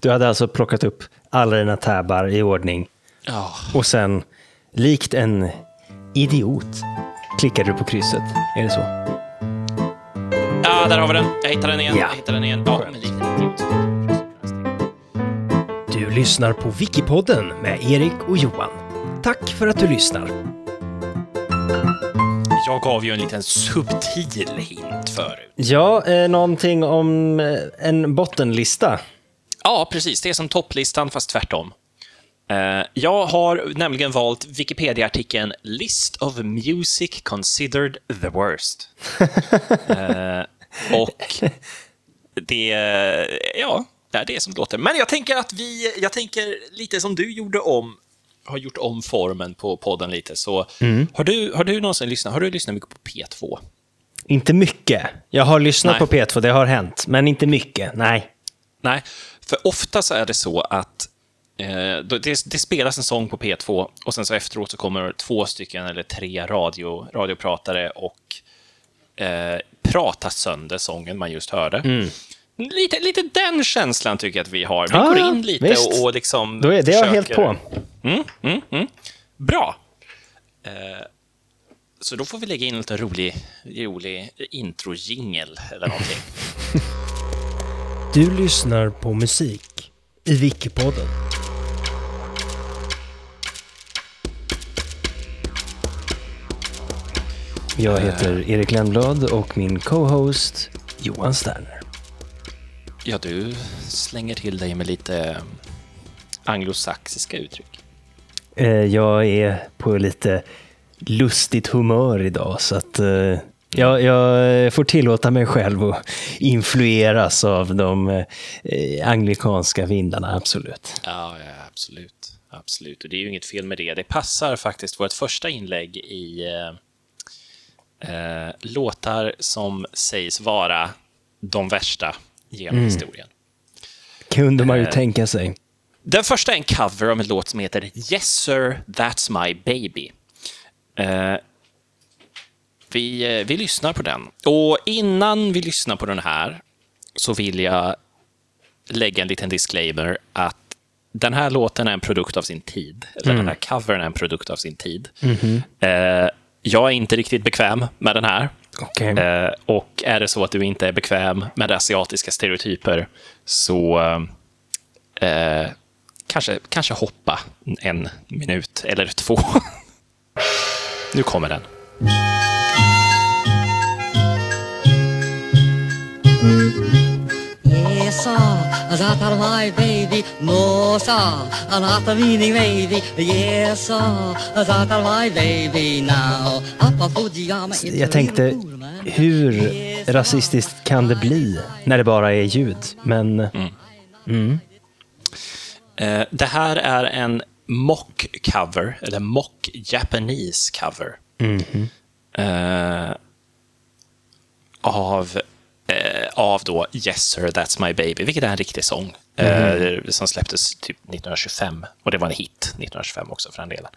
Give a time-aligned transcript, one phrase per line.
[0.00, 2.88] Du hade alltså plockat upp alla dina tabbar i ordning
[3.26, 4.22] Ja, och sen,
[4.74, 5.48] likt en
[6.14, 6.66] idiot,
[7.38, 8.22] klickade du på krysset.
[8.56, 8.80] Är det så?
[10.64, 11.24] ja där har vi den.
[11.42, 11.94] Jag hittar den igen.
[11.96, 12.06] Ja.
[12.10, 12.62] Jag hittar den igen.
[12.66, 13.64] Ja, men lite idiot.
[15.92, 18.70] Du lyssnar på Wikipodden med Erik och Johan.
[19.22, 20.28] Tack för att du lyssnar.
[22.66, 25.52] Jag gav ju en liten subtil hint förut.
[25.54, 27.56] Ja, eh, någonting om eh,
[27.88, 29.00] en bottenlista.
[29.68, 30.20] Ja, precis.
[30.20, 31.72] Det är som topplistan, fast tvärtom.
[32.50, 38.88] Eh, Jag har nämligen valt Wikipedia-artikeln List of Music Considered the Worst.
[39.88, 40.44] Eh,
[41.00, 41.34] och
[42.34, 42.66] det,
[43.60, 44.78] ja, det är det som det låter.
[44.78, 47.96] Men jag tänker att vi, jag tänker lite som du gjorde om,
[48.44, 50.36] har gjort om formen på podden lite.
[50.36, 50.66] Så
[51.14, 53.58] har, du, har du någonsin lyssnat, har du lyssnat mycket på P2?
[54.26, 55.02] Inte mycket.
[55.30, 56.08] Jag har lyssnat Nej.
[56.08, 57.04] på P2, det har hänt.
[57.06, 58.34] Men inte mycket, nej.
[58.82, 59.02] Nej,
[59.48, 61.08] för ofta så är det så att
[61.58, 65.46] eh, det, det spelas en sång på P2 och sen så efteråt så kommer två
[65.46, 68.16] stycken eller tre radio, radiopratare och
[69.24, 72.08] eh, pratar sönder sången man just hörde.
[72.56, 74.88] Lite, lite den känslan tycker jag att vi har.
[74.88, 75.86] Vi Ja, går in lite visst.
[75.88, 77.56] och, och liksom Då är det jag helt på.
[78.02, 78.86] Mm, mm, mm.
[79.36, 79.76] Bra.
[80.62, 80.72] Eh,
[82.00, 86.18] så då får vi lägga in lite rolig, rolig intro-jingel eller någonting.
[88.18, 89.92] Du lyssnar på musik
[90.24, 91.06] i Wikipodden.
[97.76, 101.80] Jag heter Erik Lennblad och min co-host Johan Sterner.
[103.04, 103.54] Ja, du
[103.88, 105.36] slänger till dig med lite
[106.44, 107.84] anglosaxiska uttryck.
[108.56, 110.42] Eh, Jag är på lite
[110.98, 113.38] lustigt humör idag så att eh,
[113.70, 118.08] jag, jag får tillåta mig själv att influeras av de
[118.64, 121.00] eh, anglikanska vindarna, absolut.
[121.04, 122.32] Ja, ja, absolut.
[122.50, 123.04] Absolut.
[123.04, 123.94] Och det är ju inget fel med det.
[123.94, 126.44] Det passar faktiskt vårt första inlägg i
[128.00, 128.14] eh,
[128.46, 130.90] eh, låtar som sägs vara
[131.40, 132.16] de värsta
[132.50, 133.28] genom historien.
[134.30, 134.90] Kunde man ju Eh.
[134.90, 135.54] tänka sig.
[136.02, 140.10] Den första är en cover av en låt som heter Yes sir, that's my baby.
[142.92, 144.20] Vi, eh, vi lyssnar på den.
[144.46, 146.60] Och innan vi lyssnar på den här
[147.14, 147.96] så vill jag
[148.88, 150.56] lägga en liten disclaimer att
[151.12, 153.06] den här låten är en produkt av sin tid.
[153.14, 155.08] Eller den här covern är en produkt av sin tid.
[155.80, 156.28] Eh,
[156.62, 158.48] jag är inte riktigt bekväm med den här.
[158.80, 159.18] Okej.
[159.18, 163.08] Eh, och är det så att du inte är bekväm med asiatiska stereotyper
[163.44, 163.98] så
[165.20, 165.66] eh,
[166.26, 167.40] kanske, kanske hoppa
[167.80, 169.38] en minut eller två.
[171.14, 171.62] nu kommer den.
[178.28, 180.24] Sir, that are my baby.
[180.40, 183.02] No, sir, not the meaning baby.
[183.16, 186.62] Yes, sir, that are my baby now.
[187.92, 188.54] Jag tänkte,
[189.04, 189.52] hur
[190.12, 192.76] rasistiskt kan det bli när det bara är ljud?
[193.02, 193.48] Men
[196.00, 201.18] Eh, det här är en mock-cover, eller mock-Japanese cover.
[202.38, 203.10] Eh,
[204.80, 205.40] av,
[205.88, 209.14] eh, av då Yes sir, that's my baby, vilket är en riktig sång.
[209.36, 211.86] eh, som släpptes typ 1925.
[212.02, 213.90] Och det var en hit 1925 också för den delen.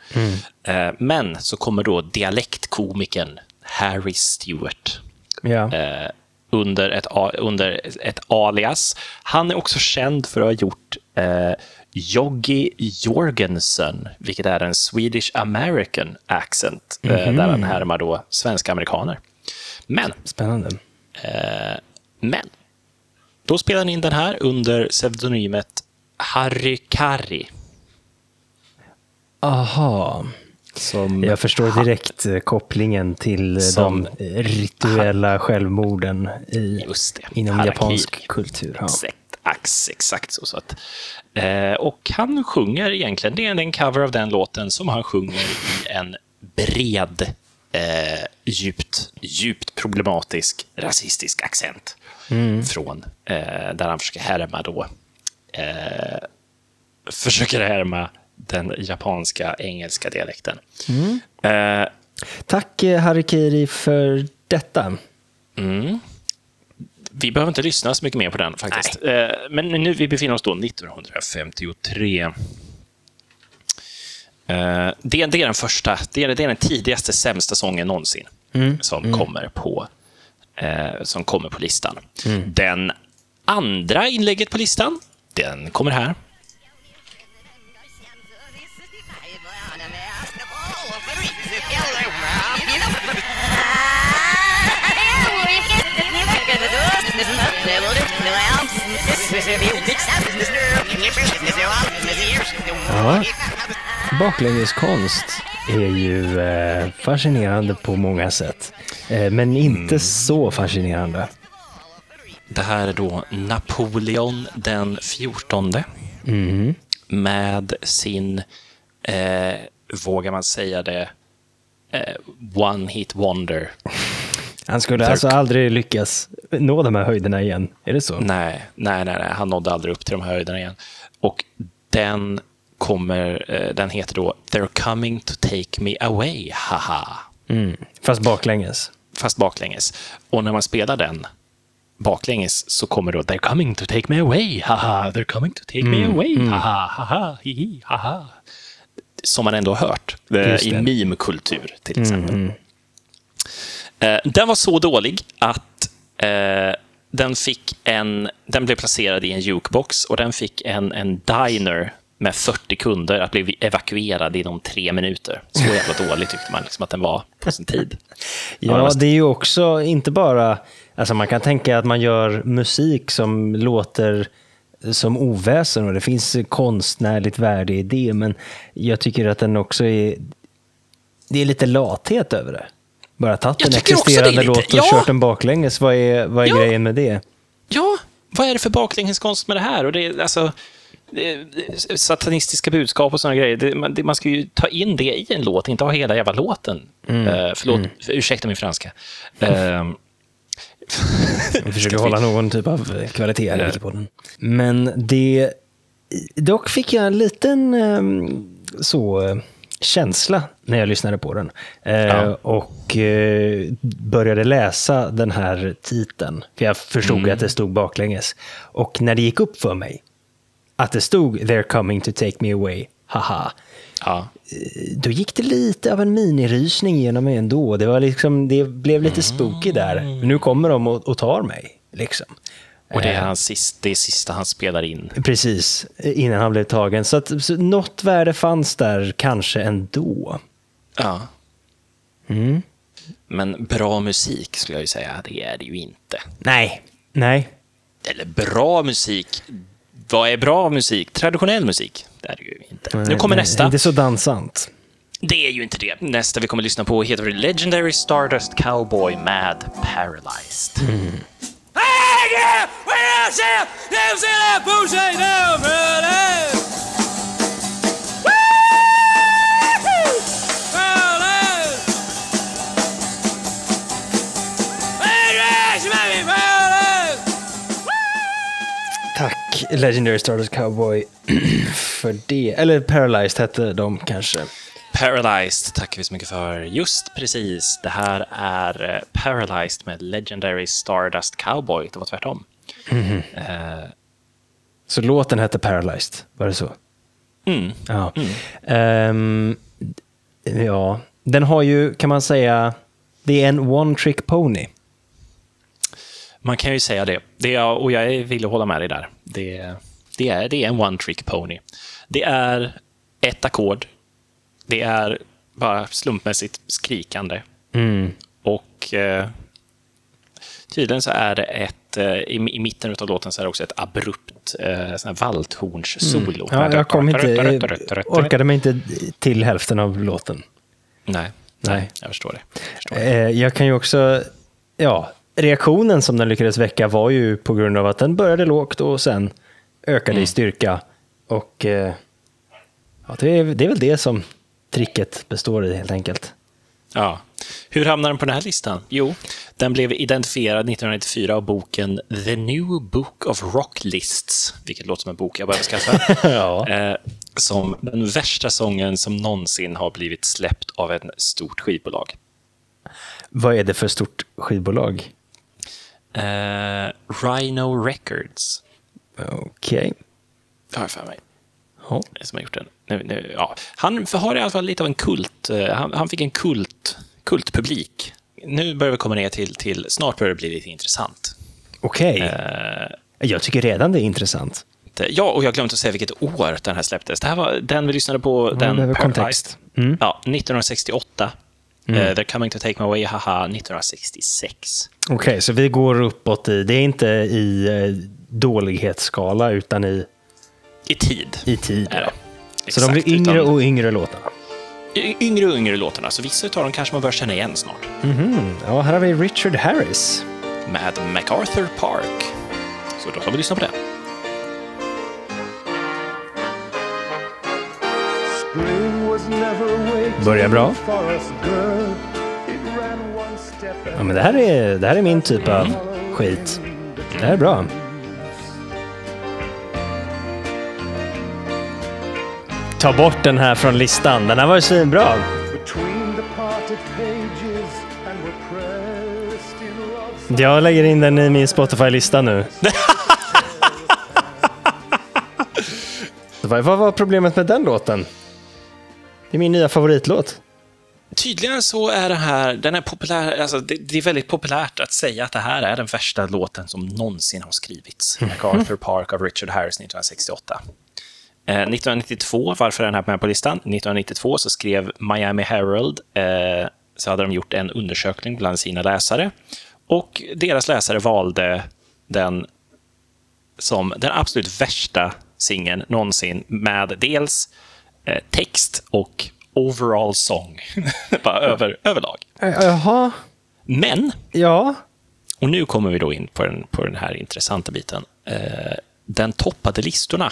[0.64, 5.00] Eh, men så kommer då dialektkomikern Harry Stewart
[5.74, 6.10] eh,
[6.52, 8.96] under, ett, under ett alias.
[9.24, 11.52] Han är också känd för att ha gjort eh,
[11.94, 19.20] Joggi Jorgensen, vilket är en Swedish American accent, eh, där han härmar då svenska amerikaner.
[19.88, 20.70] Men, Spännande.
[22.20, 22.50] Men,
[23.46, 25.84] då spelar han in den här under pseudonymet
[26.18, 27.50] Harry Kari.
[29.40, 30.26] Aha.
[30.76, 37.16] Som Jag förstår direkt eh, kopplingen till eh, Som- de eh, rituella självmorden i, Just
[37.16, 37.74] det, inom harakiri.
[37.84, 38.78] japansk kultur.
[38.80, 38.86] Ja.
[38.86, 40.46] Exakt, exakt så.
[40.46, 40.76] så att,
[41.34, 45.34] eh, och han sjunger egentligen, det är en cover av den låten som han sjunger
[45.42, 46.16] i en
[46.56, 47.34] bred,
[47.72, 51.98] eh, djupt, djupt problematisk rasistisk accent.
[52.74, 54.86] Från, eh, där han försöker härma då,
[55.54, 56.18] eh,
[57.12, 60.60] försöker härma den japanska engelska dialekten.
[61.44, 61.88] Eh,
[62.46, 64.98] Tack eh, Harikiri för detta.
[67.12, 69.04] Vi behöver inte lyssna så mycket mer på den faktiskt.
[69.04, 72.30] Eh, Men nu vi befinner oss då 1953.
[74.52, 78.28] Eh, Det, det är den första, det är, det är den tidigaste sämsta sången någonsin
[78.82, 79.88] som, Kommer på,
[80.56, 81.98] eh, som kommer på listan.
[82.46, 82.92] Den
[83.46, 85.00] andra inlägget på listan,
[85.34, 86.16] Den kommer här.
[102.88, 103.24] Ja.
[104.20, 105.26] Baklängeskonst
[105.70, 108.74] är ju eh, fascinerande på många sätt.
[109.10, 111.30] Eh, men inte så fascinerande.
[112.48, 115.72] Det här är då Napoleon den 14
[117.08, 118.42] med sin,
[119.04, 119.56] eh,
[120.06, 121.10] vågar man säga det,
[121.92, 122.16] eh,
[122.56, 123.72] one hit wonder.
[124.68, 127.68] Han skulle alltså aldrig lyckas nå de här höjderna igen.
[127.86, 128.20] Är det så?
[128.20, 130.76] Nej, nej, nej, nej, han nådde aldrig upp till de här höjderna igen.
[131.20, 131.44] Och
[131.90, 132.40] den
[132.82, 137.20] kommer, eh, den heter då They're coming to take me away, haha.
[137.50, 137.78] Mm.
[138.02, 138.92] Fast baklänges.
[139.18, 139.94] Fast baklänges.
[140.30, 141.28] Och när man spelar den
[141.98, 145.12] baklänges så kommer då They're coming to take me away, haha.
[145.12, 148.26] They're coming to take me away, haha, haha, hihi, haha.
[149.24, 152.52] Som man ändå har hört eh, i meme-kultur till exempel.
[154.00, 156.74] Eh, Den var så dålig att eh,
[157.12, 161.94] den fick en, den blev placerad i en jukebox och den fick en, en diner
[162.22, 165.42] med 40 kunder att bli evakuerad inom tre minuter.
[165.52, 167.98] Så jävla dålig tyckte man liksom att den var på sin tid.
[168.60, 170.58] Ja, det är ju också inte bara...
[170.96, 174.28] Alltså man kan tänka att man gör musik som låter
[174.92, 178.34] som oväsen och det finns konstnärligt värde i det, men
[178.74, 180.16] jag tycker att den också är...
[181.30, 182.66] Det är lite lathet över det.
[183.18, 184.88] Bara tagit en existerande lite- låt och ja.
[184.92, 185.82] kört den baklänges.
[185.82, 186.56] Vad är, vad är Ja.
[186.56, 187.22] grejen med det?
[187.70, 187.98] Ja,
[188.30, 189.86] vad är det för baklängeskonst med det här?
[189.86, 190.52] Och det, är, alltså,
[191.96, 193.58] satanistiska budskap och sådana grejer.
[193.58, 196.16] Det, man, det, man ska ju ta in det i en låt, inte ha hela
[196.16, 196.78] jävla låten.
[197.08, 197.16] Eh,
[197.56, 198.92] förlåt, för, ursäkta min franska.
[199.40, 199.96] Ehm,
[201.66, 204.08] Jag försöker hålla någon typ av kvalitet här i podden.
[204.38, 205.52] Men det...
[206.36, 208.48] Dock fick jag en liten ehm,
[208.82, 209.22] så
[209.82, 211.52] känsla när jag lyssnade på den.
[211.84, 212.38] Eh, Ja.
[212.42, 216.44] Och eh, började läsa den här titeln.
[216.58, 217.34] För jag förstod Mm.
[217.34, 218.36] att det stod baklänges.
[218.72, 220.04] Och när det gick upp för mig
[220.82, 223.52] att det stod “They're coming to take me away”, haha.
[224.06, 224.28] ja.
[224.96, 227.78] Då gick det lite av en minirysning genom mig ändå.
[227.78, 229.96] Det, var liksom, det blev lite spooky där.
[229.96, 231.78] Men nu kommer de och, och tar mig.
[231.92, 232.26] Liksom.
[232.94, 235.10] Och det är hans sist, det sista han spelar in.
[235.24, 237.06] Precis, innan han blev tagen.
[237.06, 240.40] Så, att, så något värde fanns där kanske ändå.
[240.98, 241.22] Ja.
[242.28, 242.62] Mm.
[243.28, 246.18] Men bra musik skulle jag ju säga, det är det ju inte.
[246.38, 246.82] Nej,
[247.14, 247.50] nej.
[248.04, 249.28] Eller bra musik.
[250.12, 251.14] Vad är bra musik?
[251.14, 252.06] Traditionell musik?
[252.22, 252.98] Det är det ju inte.
[252.98, 253.66] Nu kommer Nej, nästa.
[253.66, 254.70] Inte så dansant.
[255.20, 256.02] Det är ju inte det.
[256.02, 260.82] Nästa vi kommer lyssna på heter Legendary Stardust Cowboy med Paralyzed.
[279.70, 281.04] Tack, Legendary Stardust Cowboy,
[281.74, 282.54] för det.
[282.58, 284.40] Eller Paralyzed hette de kanske.
[284.94, 286.62] Paralyzed tackar vi så mycket för.
[286.62, 287.80] Just precis.
[287.84, 291.90] Det här är eh, Paralyzed med Legendary Stardust Cowboy.
[291.94, 292.44] Det var tvärtom.
[292.90, 293.90] Eh,
[294.88, 296.72] Så låten hette Paralyzed, var det så?
[297.46, 297.72] mm.
[297.88, 298.14] Ja.
[298.68, 299.56] Ehm,
[300.44, 302.74] ja, den har ju, kan man säga,
[303.24, 304.68] det är en one trick pony.
[306.42, 307.20] Man kan ju säga det.
[307.38, 309.10] det är, och jag vill hålla med dig där.
[309.24, 309.74] Det,
[310.18, 311.60] det, är, det är en one-trick pony.
[312.08, 312.80] Det är
[313.22, 313.86] ett ackord.
[314.66, 315.20] Det är
[315.54, 317.42] bara slumpmässigt skrikande.
[317.74, 318.12] Mm.
[318.44, 319.28] Och eh,
[320.76, 323.64] tydligen så är det ett, eh, i, i mitten av låten så är det också
[323.64, 326.48] ett abrupt eh, valthornssolo.
[326.52, 327.60] Ja, jag kom inte,
[328.06, 328.80] orkade mig inte
[329.20, 330.44] till hälften av låten.
[331.06, 331.32] Nej, Nej.
[331.60, 332.42] nej, jag förstår det.
[332.54, 333.02] Jag förstår det.
[333.02, 334.24] Eh, Jag kan ju också,
[334.78, 338.82] ja, reaktionen som den lyckades väcka var ju på grund av att den började lågt
[338.82, 339.30] och sen
[339.88, 340.82] ökade i styrka.
[341.28, 341.94] Och eh,
[343.08, 344.24] ja, det, är, det är väl det som
[344.70, 346.34] tricket består i helt enkelt.
[346.94, 347.20] Ja.
[347.70, 348.82] Hur hamnar den på den här listan?
[348.90, 349.16] Jo,
[349.56, 355.10] den blev identifierad 1994 av boken The New Book of Rock Lists, vilket låter som
[355.10, 356.70] en bok jag behöver skaffa, Ja.
[356.70, 356.96] eh,
[357.36, 362.16] som den värsta sången som någonsin har blivit släppt av ett stort skivbolag.
[363.30, 365.12] Vad är det för stort skivbolag?
[366.14, 366.92] Eh,
[367.24, 368.64] Rhino Records,
[369.32, 369.94] Okej.
[370.76, 371.20] har jag för mig.
[371.90, 372.02] Ja.
[372.22, 372.66] som har gjort den.
[372.88, 373.56] Nu, nu, ja.
[373.76, 375.50] Han har i alla fall lite av en kult.
[375.50, 378.14] eh, Han, han fick en kult, kultpublik.
[378.46, 381.36] Nu börjar vi komma ner till, till, snart börjar det bli lite intressant.
[381.82, 382.20] Okej.
[382.22, 382.88] Eh,
[383.20, 384.66] Jag tycker redan det är intressant.
[384.86, 385.14] inte.
[385.14, 387.20] Ja, och jag glömde att säga vilket år den här släpptes.
[387.20, 389.58] Det här var den vi lyssnade på, Ja, den kontext.
[389.78, 389.98] Mm.
[390.00, 391.32] Ja, 1968.
[391.88, 394.90] Eh, They're coming to take me away, haha, 1966.
[395.12, 397.96] Okej, så vi går uppåt i, det är inte i eh,
[398.30, 400.06] dålighetsskala utan i,
[400.88, 401.38] I tid.
[401.46, 401.88] i tid.
[401.92, 402.12] är det.
[402.72, 404.26] Så de blir Exakt, yngre utan- och yngre låtarna.
[404.96, 407.88] y- yngre och yngre låtarna, så vissa av dem kanske man bör känna igen snart.
[408.02, 408.56] Mhm.
[408.68, 410.26] Ja, här har vi Richard Harris.
[410.72, 412.24] Med MacArthur Park.
[413.00, 413.72] Så då ska vi lyssna på den.
[420.26, 420.74] Börjar bra.
[423.98, 425.68] Ja, men det här är, det här är min typ av
[426.14, 426.62] skit.
[427.20, 427.66] Det här är bra.
[432.80, 434.28] Ta bort den här från listan.
[434.28, 435.08] Den här var ju svinbra.
[440.28, 442.46] Jag lägger in den i min Spotify-lista nu.
[446.42, 448.06] vad var problemet med den låten?
[449.32, 450.42] Det är min nya favoritlåt.
[451.16, 454.94] Tydligen så är det här, den är populär, alltså det, det är väldigt populärt att
[454.94, 458.22] säga att det här är den värsta låten som någonsin har skrivits.
[458.22, 460.62] MacArthur Park av Richard Harris 1968.
[461.46, 463.58] Eh, 1992, varför är den här med på listan?
[463.58, 469.32] 1992 så skrev Miami Herald, eh, så hade de gjort en undersökning bland sina läsare.
[469.88, 471.64] Och deras läsare valde
[472.08, 472.46] den
[473.60, 477.50] som den absolut värsta singeln någonsin med dels
[478.06, 480.60] eh, text och overall song.
[481.24, 482.18] Bara över, överlag.
[482.40, 483.12] Jaha,
[483.66, 484.74] Men, ja.
[485.40, 488.04] och nu kommer vi då in på den, på den här intressanta biten.
[488.28, 488.36] Eh,
[489.06, 490.32] den toppade listorna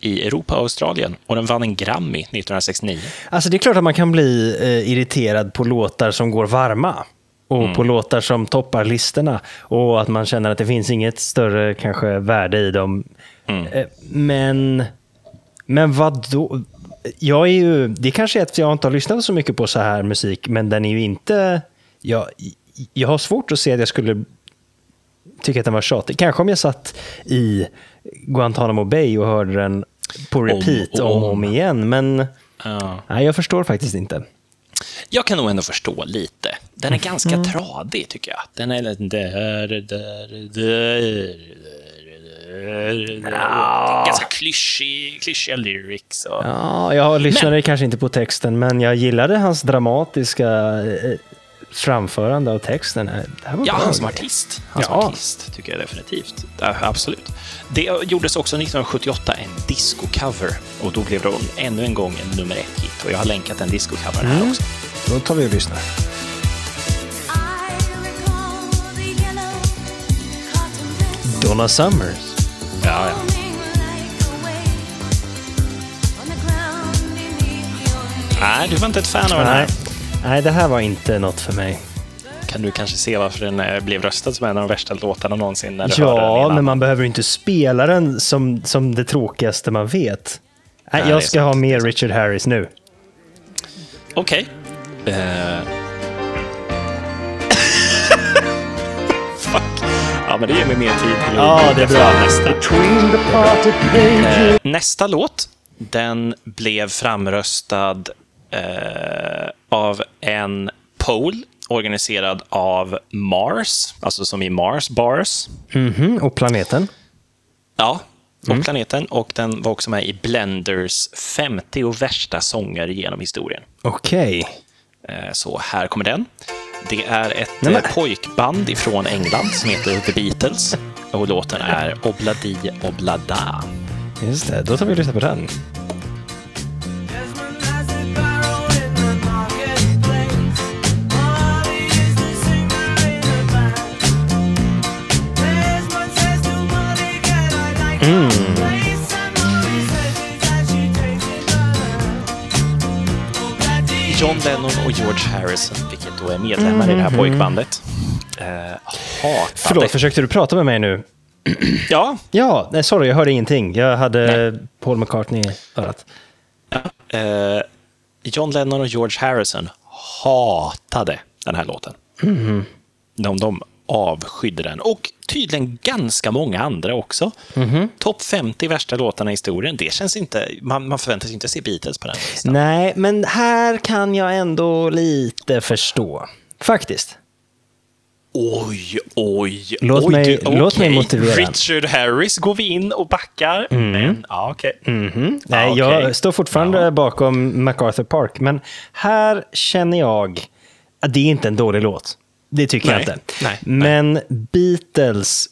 [0.00, 2.98] i Europa och Australien och den vann en Grammy 1969.
[3.30, 7.04] Alltså det är klart att man kan bli eh, irriterad på låtar som går varma.
[7.48, 9.40] Och på låtar som toppar listorna.
[9.58, 13.04] Och att man känner att det finns inget större kanske värde i dem.
[13.46, 14.84] Eh, men,
[15.66, 16.60] men vad då?
[17.18, 19.78] Jag är ju, det kanske är att jag inte har lyssnat så mycket på så
[19.78, 21.62] här musik, men den är ju inte...
[22.00, 22.26] Jag,
[22.94, 24.24] jag har svårt att se att jag skulle
[25.42, 26.18] tycka att den var tjatig.
[26.18, 27.66] Kanske om jag satt i
[28.04, 29.84] Guantanamo Bay och hörde den
[30.30, 31.24] på repeat om och om.
[31.24, 32.26] om igen, men
[32.64, 32.98] Ja.
[33.06, 34.24] nej, jag förstår faktiskt inte.
[35.10, 36.56] Jag kan nog ändå förstå lite.
[36.74, 38.40] Den är ganska tradig, tycker jag.
[38.54, 39.02] Den är lite...
[39.02, 41.36] Där, där, där,
[44.06, 46.24] Ganska klyschig, klyschiga lyrics.
[46.24, 46.42] Och...
[46.44, 51.18] Ja, jag lyssnade kanske inte på texten, men jag gillade hans dramatiska eh,
[51.72, 53.06] framförande av texten.
[53.06, 53.12] Det
[53.48, 54.62] här var Ja, bra han som artist.
[54.70, 55.06] Han som Ja.
[55.08, 56.44] artist tycker jag definitivt.
[56.60, 57.28] Ja, absolut.
[57.68, 62.54] Det gjordes också 1978 en disco-cover och då blev det ännu en gång en nummer
[62.56, 63.04] ett-hit.
[63.04, 64.50] Och jag har länkat den disco-covern här Mm.
[64.50, 64.62] också.
[65.08, 65.78] Då tar vi och lyssnar.
[71.42, 72.29] Donna Summers.
[72.84, 73.14] Ja, ja.
[78.40, 79.66] Nej, du var inte ett fan av den här.
[80.24, 81.78] Nej, det här var inte något för mig.
[82.46, 85.36] Kan du kanske se varför den eh, blev röstad som en av de värsta låtarna
[85.36, 89.86] någonsin när du Ja, men man behöver inte spela den som, som det tråkigaste man
[89.86, 90.40] vet.
[90.92, 92.68] Nej, Nej, jag ska ha mer Richard Harris nu.
[94.14, 94.46] Okej.
[95.06, 95.14] Eh.
[95.14, 95.89] Fuck.
[100.30, 102.12] Ja, men det ger mig mer tid till Ja, att det är bra.
[102.20, 102.50] nästa.
[103.98, 108.04] Eh, nästa låt, den blev framröstad
[108.50, 115.48] eh, av en poll organiserad av Mars, alltså som i Mars Bars.
[115.72, 116.88] Mhm, och planeten?
[117.76, 118.00] Ja,
[118.48, 119.06] och planeten.
[119.06, 123.62] Och den var också med i Blenders 50 och värsta sånger genom historien.
[123.82, 124.44] Okej.
[125.08, 126.24] Eh, Så här kommer den.
[126.88, 130.76] Det är ett Nej, men- eh, pojkband ifrån England som heter The Beatles.
[131.10, 133.64] Och låten är Obladi Oblada.
[134.22, 135.48] Just det, då tar vi och lyssnar på den.
[154.20, 155.76] John Lennon och George Harrison,
[156.26, 157.82] då är medlemmar i det här pojkbandet.
[158.38, 158.46] Eh.
[159.54, 161.02] Förlåt, försökte du prata med mig nu?
[161.90, 163.74] Ja, Ja, nej, sorry, jag hörde ingenting.
[163.74, 165.50] Jag hade Paul McCartney i
[165.80, 166.06] örat.
[167.08, 167.20] eh,
[168.22, 169.68] John Lennon och George Harrison
[170.22, 171.92] hatade den här låten.
[173.16, 174.80] De, de avskydde den.
[174.80, 177.30] Och tydligen ganska många andra också.
[177.98, 179.76] Topp 50 värsta låtarna i historien.
[179.76, 180.48] Det känns inte...
[180.62, 182.52] Man, man förväntar sig inte se Beatles på den listan.
[182.52, 186.26] Nej, men här kan jag ändå lite förstå.
[186.60, 187.16] Faktiskt.
[188.34, 190.12] Oj, oj, Låt oj.
[190.12, 191.34] mig- du, låt mig motivera.
[191.34, 193.66] Richard Harris går vi in och backar.
[193.70, 194.72] Men, ja, okej.
[194.84, 195.78] Nej, Ja, okej.
[195.78, 198.60] jag står fortfarande bakom MacArthur Park, men
[198.92, 200.40] här känner jag
[201.02, 202.16] att det är inte en dålig låt.
[202.50, 203.22] Det tycker Nej, jag inte.
[203.42, 205.46] nej, men Beatles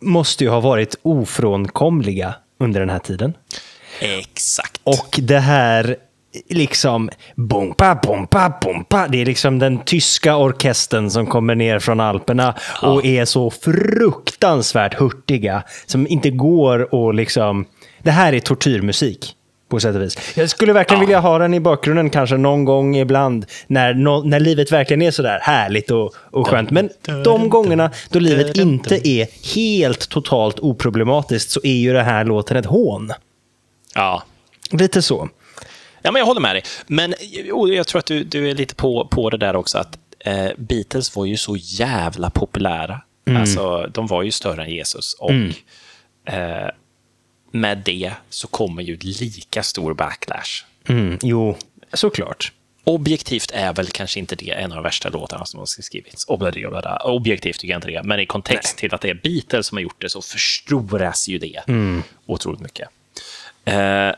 [0.00, 3.34] måste ju ha varit ofrånkomliga under den här tiden.
[4.00, 4.80] Exakt.
[4.84, 5.96] Och det här
[6.48, 9.08] liksom bompa, bompa, bompa.
[9.08, 14.94] Det är liksom den tyska orkestern som kommer ner från Alperna och är så fruktansvärt
[14.94, 15.62] hurtiga.
[15.86, 17.64] Som inte går att liksom...
[18.02, 19.36] Det här är tortyrmusik.
[19.72, 20.36] På sätt och vis.
[20.36, 23.46] Jag skulle verkligen vilja ha den i bakgrunden kanske någon gång ibland.
[23.66, 26.70] När, nå- när livet verkligen är sådär härligt och, och skönt.
[26.70, 26.90] Men
[27.24, 32.56] de gångerna då livet inte är helt totalt oproblematiskt så är ju det här låten
[32.56, 33.12] ett hån.
[33.94, 34.22] Ja.
[34.70, 35.28] Lite så.
[36.02, 36.62] Ja, men jag håller med dig.
[36.86, 37.14] Men
[37.74, 41.16] jag tror att du, du är lite på, på det där också, att eh, Beatles
[41.16, 43.00] var ju så jävla populära.
[43.38, 45.14] Alltså, de var ju större än Jesus.
[45.18, 45.30] Och
[46.34, 46.68] eh,
[47.52, 50.64] med det så kommer ju lika stor backlash.
[50.88, 51.56] Mm, jo,
[51.92, 52.52] såklart.
[52.84, 56.24] Objektivt är väl kanske inte det en av de värsta låtarna som har skrivits.
[57.04, 59.82] Objektivt tycker jag inte det, men i kontext till att det är Beatles som har
[59.82, 61.62] gjort det så förstoras ju det
[62.26, 62.88] otroligt mycket.
[63.64, 64.10] Eh,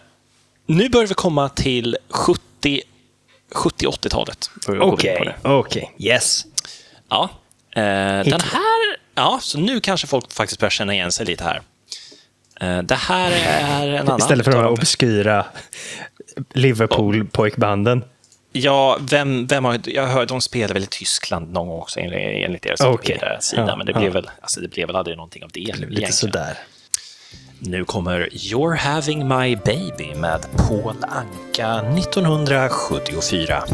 [0.66, 2.82] nu börjar vi komma till 70
[3.50, 4.50] 70-80-talet.
[4.68, 5.94] Okej, okej.
[5.98, 6.44] Yes.
[7.08, 7.30] Ja.
[7.70, 7.82] Eh,
[8.24, 8.96] den här...
[9.14, 11.62] Ja, så nu kanske folk faktiskt börjar känna igen sig lite här.
[12.64, 14.18] Eh, det här är en annan...
[14.18, 15.46] Istället för de här obskyra
[16.54, 18.04] Liverpool-pojkbanden.
[18.52, 22.44] Ja, vem, vem har, jag hörde de spelade väl i Tyskland någon gång också enligt,
[22.44, 23.14] enligt deras Okej.
[23.14, 23.98] Wikipedia-sida, Ja, men det ja.
[23.98, 25.60] blev, väl, alltså, det blev väl aldrig någonting av det.
[25.60, 26.12] Lite egentligen.
[26.12, 26.58] sådär.
[27.58, 33.64] Nu kommer You're having my baby med Paul Anka 1974.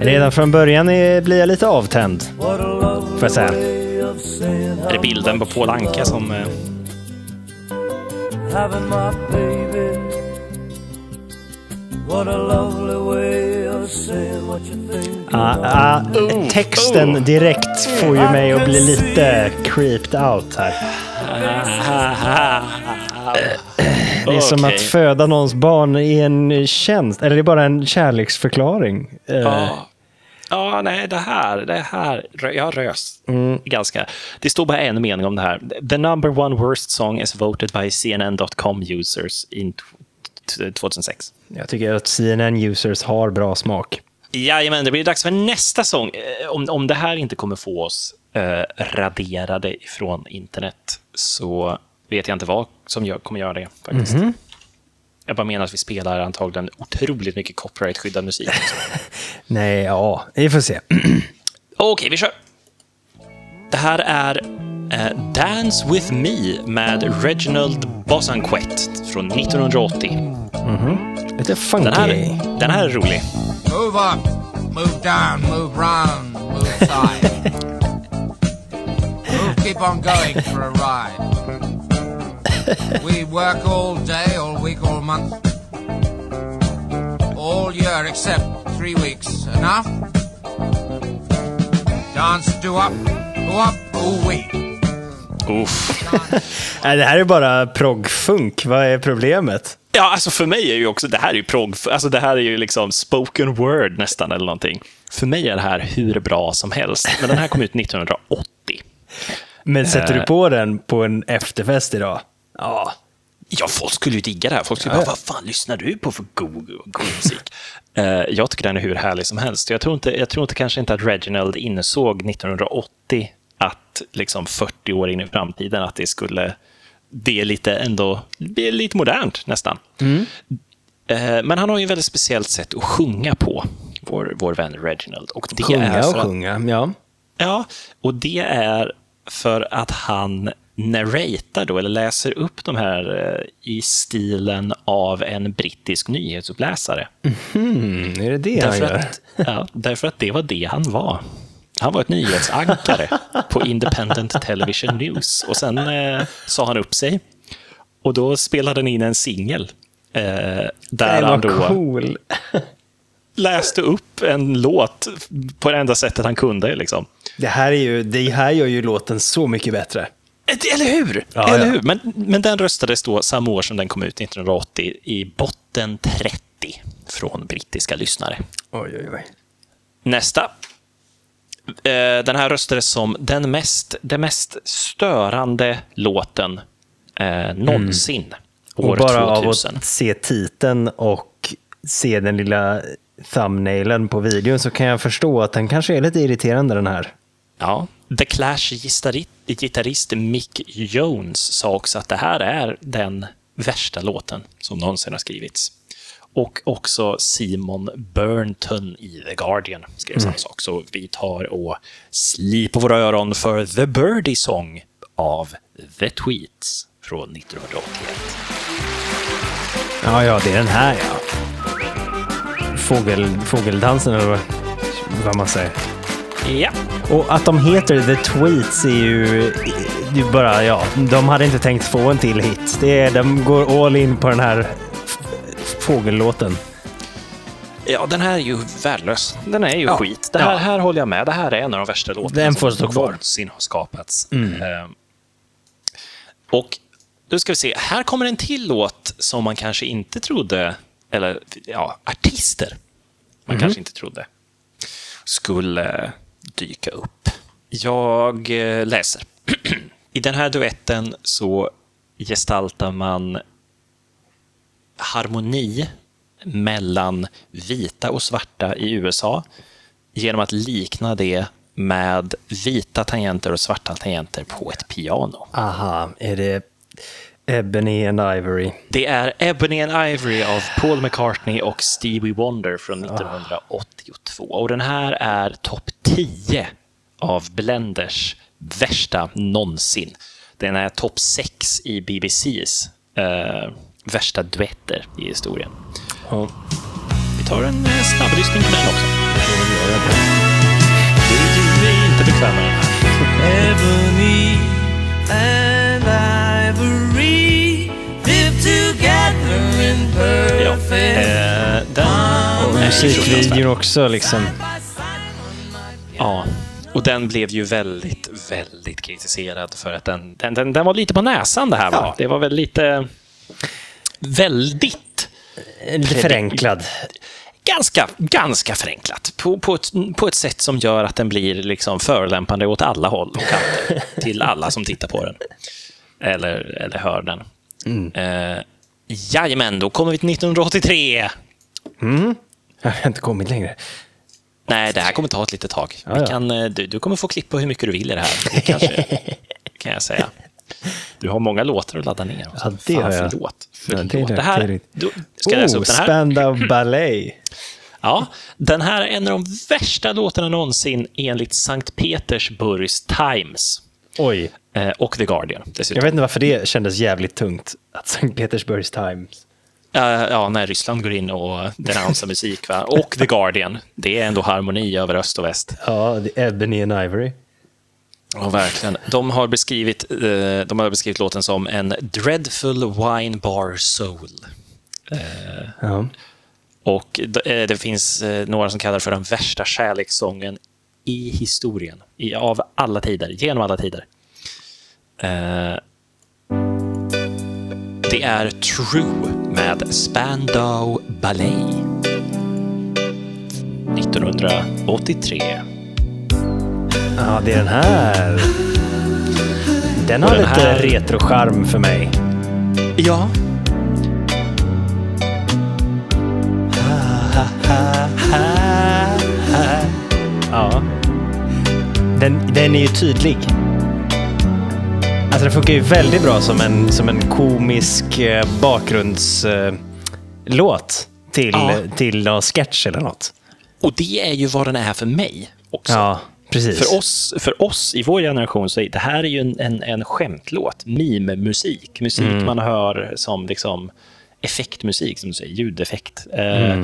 [0.00, 2.22] Redan från början är, blir jag lite avtänd.
[2.38, 3.48] Får jag säga.
[4.88, 6.30] Är det bilden på Paul Anka som...
[6.30, 6.36] eh,
[8.52, 9.98] having my baby.
[12.06, 15.28] What a lovely way of saying what you think.
[15.32, 16.02] Ah, ah,
[16.50, 20.74] texten direkt får ju mig att bli lite creeped out här.
[24.26, 27.22] Det är som att föda någons barn i en tjänst.
[27.22, 29.08] Eller det är bara en kärleksförklaring.
[29.26, 29.86] Eh, Ja.
[30.52, 33.14] Ja, nej, det här, det här, jag rös
[33.64, 34.06] ganska.
[34.40, 35.60] Det står bara en mening om det här.
[35.90, 39.78] The number one worst song is voted by CNN.com users in t-
[40.58, 41.32] t- 2006.
[41.48, 44.00] Jag tycker att CNN-users har bra smak.
[44.32, 46.08] Jajamän, det blir dags för nästa sång.
[46.14, 48.62] Eh, Om, om det här inte kommer få oss eh,
[48.94, 53.68] raderade ifrån internet så vet jag inte vad som gör, kommer göra det.
[53.84, 54.16] faktiskt.
[55.26, 58.48] Jag bara menar att vi spelar antagligen otroligt mycket copyright-skyddad musik.
[59.46, 60.80] Nej, ja, vi får se.
[61.76, 62.30] Okej, vi kör.
[63.70, 64.40] Det här är
[64.92, 70.36] eh, Dance with me med Reginald Bosanquet från 1980.
[71.38, 71.84] Lite funky.
[71.84, 72.08] Den här,
[72.60, 73.22] den här är rolig.
[73.70, 74.24] Move up,
[74.74, 77.76] move down, move round, move side.
[79.62, 81.18] keep on going for a ride.
[83.04, 85.34] We work all day, all week, all month.
[87.36, 88.44] All year except
[88.78, 89.46] three weeks.
[89.56, 89.86] Enough?
[92.14, 92.92] Dance, do up,
[93.48, 94.46] go up, ooh wee.
[95.62, 96.04] Uff.
[96.84, 98.66] Nej, det här är bara proggfunk.
[98.66, 99.76] Vad är problemet?
[99.92, 102.36] Ja, alltså för mig är ju också, det här är ju prog, alltså det här
[102.36, 104.80] är ju liksom spoken word nästan eller någonting.
[105.10, 107.08] För mig är det här hur bra som helst.
[107.20, 108.46] Men den här kom ut 1980.
[109.64, 110.20] Men sätter Eh.
[110.20, 112.20] du på den på en efterfest idag?
[112.58, 112.92] Ja.
[113.48, 114.64] Ja, folk skulle ju digga det här.
[114.64, 117.52] Folk skulle bara, vad fan lyssnar du på för god, god musik?
[117.94, 119.70] Eh, jag tycker den är hur härlig som helst.
[119.70, 124.92] Jag tror, inte, jag tror inte kanske inte att Reginald insåg 1980 att liksom 40
[124.92, 126.54] år in i framtiden att det skulle
[127.10, 129.78] det är lite ändå det är lite modernt nästan.
[131.06, 133.64] Eh, men han har ju ett väldigt speciellt sätt att sjunga på,
[134.00, 135.30] vår, vår vän Reginald.
[135.30, 136.90] Och det är Sjunga och att- sjunga, ja.
[137.36, 137.64] Ja,
[138.00, 138.92] och det är
[139.30, 145.52] för att han narratar då, eller läser upp de här eh, i stilen av en
[145.52, 147.08] brittisk nyhetsuppläsare.
[147.54, 148.94] Mm, är det det han Därför gör?
[148.94, 151.20] att, ja, därför att det var det han var.
[151.80, 153.08] Han var ett nyhetsankare
[153.50, 155.44] på Independent Television News.
[155.48, 157.20] Och sen eh, sa han upp sig.
[158.02, 159.70] Och då spelade han in en singel.
[160.12, 162.18] Eh, där Nej, han då cool.
[163.40, 165.08] Läste upp en låt
[165.58, 166.74] på det enda sättet han kunde.
[166.76, 167.06] Liksom.
[167.38, 170.08] Det här, är ju, det här gör ju låten så mycket bättre.
[170.46, 171.24] Eh, Eller hur?
[171.34, 171.72] Ja, Eller ja.
[171.72, 171.82] hur?
[171.82, 176.40] Men, men den röstades då samma år som den kom ut, 1980, i botten 30
[177.08, 178.38] från brittiska lyssnare.
[178.70, 179.26] Oj, oj, oj.
[180.02, 180.50] Nästa.
[181.84, 186.60] Eh, Den här röstades som den mest, den mest störande låten
[187.14, 188.34] eh, någonsin.
[188.74, 189.70] Och År bara 2000.
[189.70, 191.54] av att se titeln och
[191.88, 192.82] se den lilla
[193.30, 197.14] thumbnailen på videon så kan jag förstå att den kanske är lite irriterande den här.
[197.58, 197.86] Ja.
[198.18, 205.12] The Clash-gitarrist Mick Jones sa också att det här är den värsta låten som någonsin
[205.12, 205.72] har skrivits.
[206.34, 210.60] Och också Simon Burnton i The Guardian skrev samma sak.
[210.60, 211.76] Så vi tar och
[212.10, 214.82] slipar våra öron för The Birdie Song
[215.16, 215.54] av
[215.98, 217.92] The Tweets från 1981.
[220.04, 221.49] Ja, ja, det är den här ja.
[222.90, 224.38] Fågel, fågeldansen eller
[225.24, 225.70] vad- man säger.
[226.48, 226.70] Ja,
[227.10, 229.26] Och att de heter The Tweets är ju,
[230.12, 232.78] det är ju bara, ja, de hade inte tänkt få en till hit.
[232.80, 234.66] Det är, de går all in på den här
[235.80, 236.56] fågellåten.
[237.84, 239.36] Ja, den här är ju värdelös.
[239.46, 239.96] Den är ju Ja.
[239.96, 240.30] skit.
[240.32, 240.58] Det här, Ja.
[240.58, 241.26] här håller jag med.
[241.26, 243.02] Det här är en av de värsta låtarna Den får som stå kvar.
[243.06, 244.28] någonsin har skapats.
[244.32, 244.90] Eh,
[246.50, 246.78] och
[247.28, 247.74] då ska vi se.
[247.76, 250.74] Här kommer en till låt som man kanske inte trodde,
[251.10, 252.76] eller ja, artister
[253.44, 254.26] man kanske inte trodde
[255.24, 256.12] skulle
[256.54, 257.28] dyka upp.
[257.68, 259.22] Jag eh, läser.
[260.12, 261.70] I den här duetten så
[262.18, 263.38] gestaltar man
[264.96, 265.90] harmoni
[266.44, 269.44] mellan vita och svarta i USA
[270.12, 275.48] genom att likna det med vita tangenter och svarta tangenter på ett piano.
[275.52, 276.62] Aha, är det
[277.50, 278.72] Ebony and Ivory?
[278.88, 284.44] Det är Ebony and Ivory av Paul McCartney och Stevie Wonder från 1982.
[284.44, 286.68] Och den här är topp 10
[287.18, 288.36] av Blenders
[288.80, 290.14] värsta någonsin.
[290.56, 293.70] Den är topp 6 i BBCs eh,
[294.04, 295.70] värsta duetter i historien.
[296.30, 296.48] Ja.
[297.38, 299.06] Vi tar en eh, snabblyssning på den också.
[301.28, 301.36] Du,
[301.80, 302.80] du är inte bekväm med den här.
[310.64, 310.96] Ja.
[310.96, 314.46] Eh, den Och musikvideon också liksom.
[316.18, 316.44] Ja,
[316.92, 321.14] och den blev ju väldigt, väldigt kritiserad för att den, den, den, den var lite
[321.14, 321.90] på näsan det här.
[321.90, 321.98] Va?
[322.02, 322.14] Ja.
[322.18, 323.08] Det var väl lite...
[324.18, 325.28] Väldigt...
[325.90, 326.84] Lite förenklad.
[327.64, 329.32] Ganska, ganska förenklat.
[329.36, 333.08] På, på, ett, på ett sätt som gör att den blir liksom förolämpande åt alla
[333.08, 334.04] håll och kanter.
[334.20, 335.34] till alla som tittar på den.
[336.20, 337.42] Eller, eller hör den.
[337.86, 338.12] Mm.
[338.14, 338.62] Eh,
[339.06, 341.30] jajamän, då kommer vi till 1983.
[342.82, 343.74] Jag har inte kommit längre.
[344.66, 345.96] Nej, det här kommer ta ett litet tag.
[346.06, 346.26] Ja, ja.
[346.26, 348.60] kan, eh, du, du kommer få klippa hur mycket du vill i det här.
[348.60, 349.04] Kanske,
[349.78, 350.30] kan jag säga.
[351.18, 352.46] Du har många låtar att ladda ner.
[352.64, 353.30] Ja, det har jag.
[353.30, 353.68] Förlåt.
[353.70, 354.10] Ja, förlåt.
[354.10, 356.04] det är det, det, här, du, ska jag läsa Oh, upp den här?
[356.04, 357.34] Spandau Ballet.
[358.02, 363.82] Ja, den här är en av de värsta låtarna någonsin enligt Sankt Petersburgs Times
[364.18, 364.50] Oj.
[364.72, 365.62] Eh, och The Guardian.
[365.66, 365.96] Dessutom.
[365.96, 367.74] Jag vet inte varför det kändes jävligt tungt.
[367.92, 369.46] Att Sankt Petersburgs Times.
[369.92, 372.68] Ja, ja, när Ryssland går in och denouncear musik.
[372.68, 372.82] Va?
[372.82, 373.78] Och The Guardian.
[373.94, 375.74] Det är ändå harmoni över öst och väst.
[375.86, 377.32] Ja, Ebony and Ivory.
[378.34, 378.96] Ja, verkligen.
[379.10, 384.30] De har, beskrivit, eh, de har beskrivit låten som en dreadful wine bar soul.
[385.80, 386.08] Ja.
[386.82, 390.58] Och eh, det finns några som kallar det för den värsta kärlekssången
[391.04, 392.02] i historien.
[392.16, 394.04] I, av alla tider, genom alla tider.
[395.22, 395.76] Eh,
[398.10, 399.04] det är True
[399.54, 401.86] med Spandau Ballet.
[403.98, 405.42] 1983.
[407.16, 408.40] ja, det är den här.
[410.08, 412.10] Den har den lite här- retro-charm för mig.
[412.96, 413.28] Ja.
[420.50, 420.82] Ja.
[422.20, 423.38] Den, den är ju tydlig.
[425.40, 431.74] Alltså den funkar ju väldigt bra som en, som en komisk eh, bakgrundslåt till, Ja.
[431.96, 433.32] till någon sketch eller något.
[433.82, 435.92] Och det är ju vad den är för mig också.
[435.92, 436.20] Ja,
[436.52, 436.78] precis.
[436.78, 439.82] För oss, för oss i vår generation så är det här är ju en, en,
[439.82, 442.00] en skämtlåt, meme-musik.
[442.00, 443.90] Musik man hör som liksom
[444.42, 446.26] effektmusik, som du säger, ljudeffekt.
[446.32, 446.82] Eh,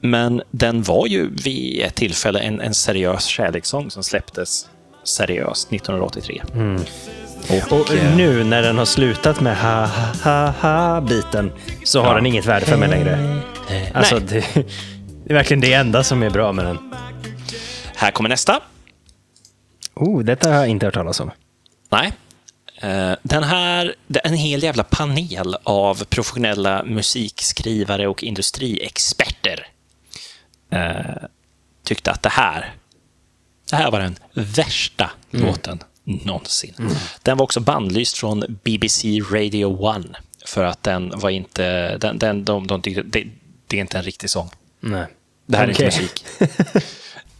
[0.00, 4.66] Men den var ju vid ett tillfälle en, en seriös kärlekssång som släpptes
[5.04, 6.42] seriöst 1983.
[7.50, 11.52] Och, Och nu när den har slutat med ha ha ha ha biten
[11.84, 12.14] så har Ja.
[12.14, 13.40] den inget värde för mig längre.
[13.94, 14.40] Alltså, det,
[15.24, 16.94] det är verkligen det enda som är bra med den.
[17.96, 18.60] Här kommer nästa.
[19.94, 21.30] Oh, detta har jag inte hört talas om.
[21.90, 22.12] Nej.
[22.82, 29.66] Eh, Den här, en hel jävla panel av professionella musikskrivare och industriexperter
[30.72, 31.24] eh,
[31.84, 32.74] tyckte att det här,
[33.70, 36.74] det här var den värsta låten någonsin.
[37.22, 40.06] Den var också bannlyst från BBC Radio 1
[40.44, 43.26] för att den var inte, den, den, de, de tyckte, det,
[43.66, 44.50] det är inte en riktig sång.
[44.80, 45.06] Nej.
[45.46, 45.86] Det här är Okej.
[45.86, 46.24] inte musik.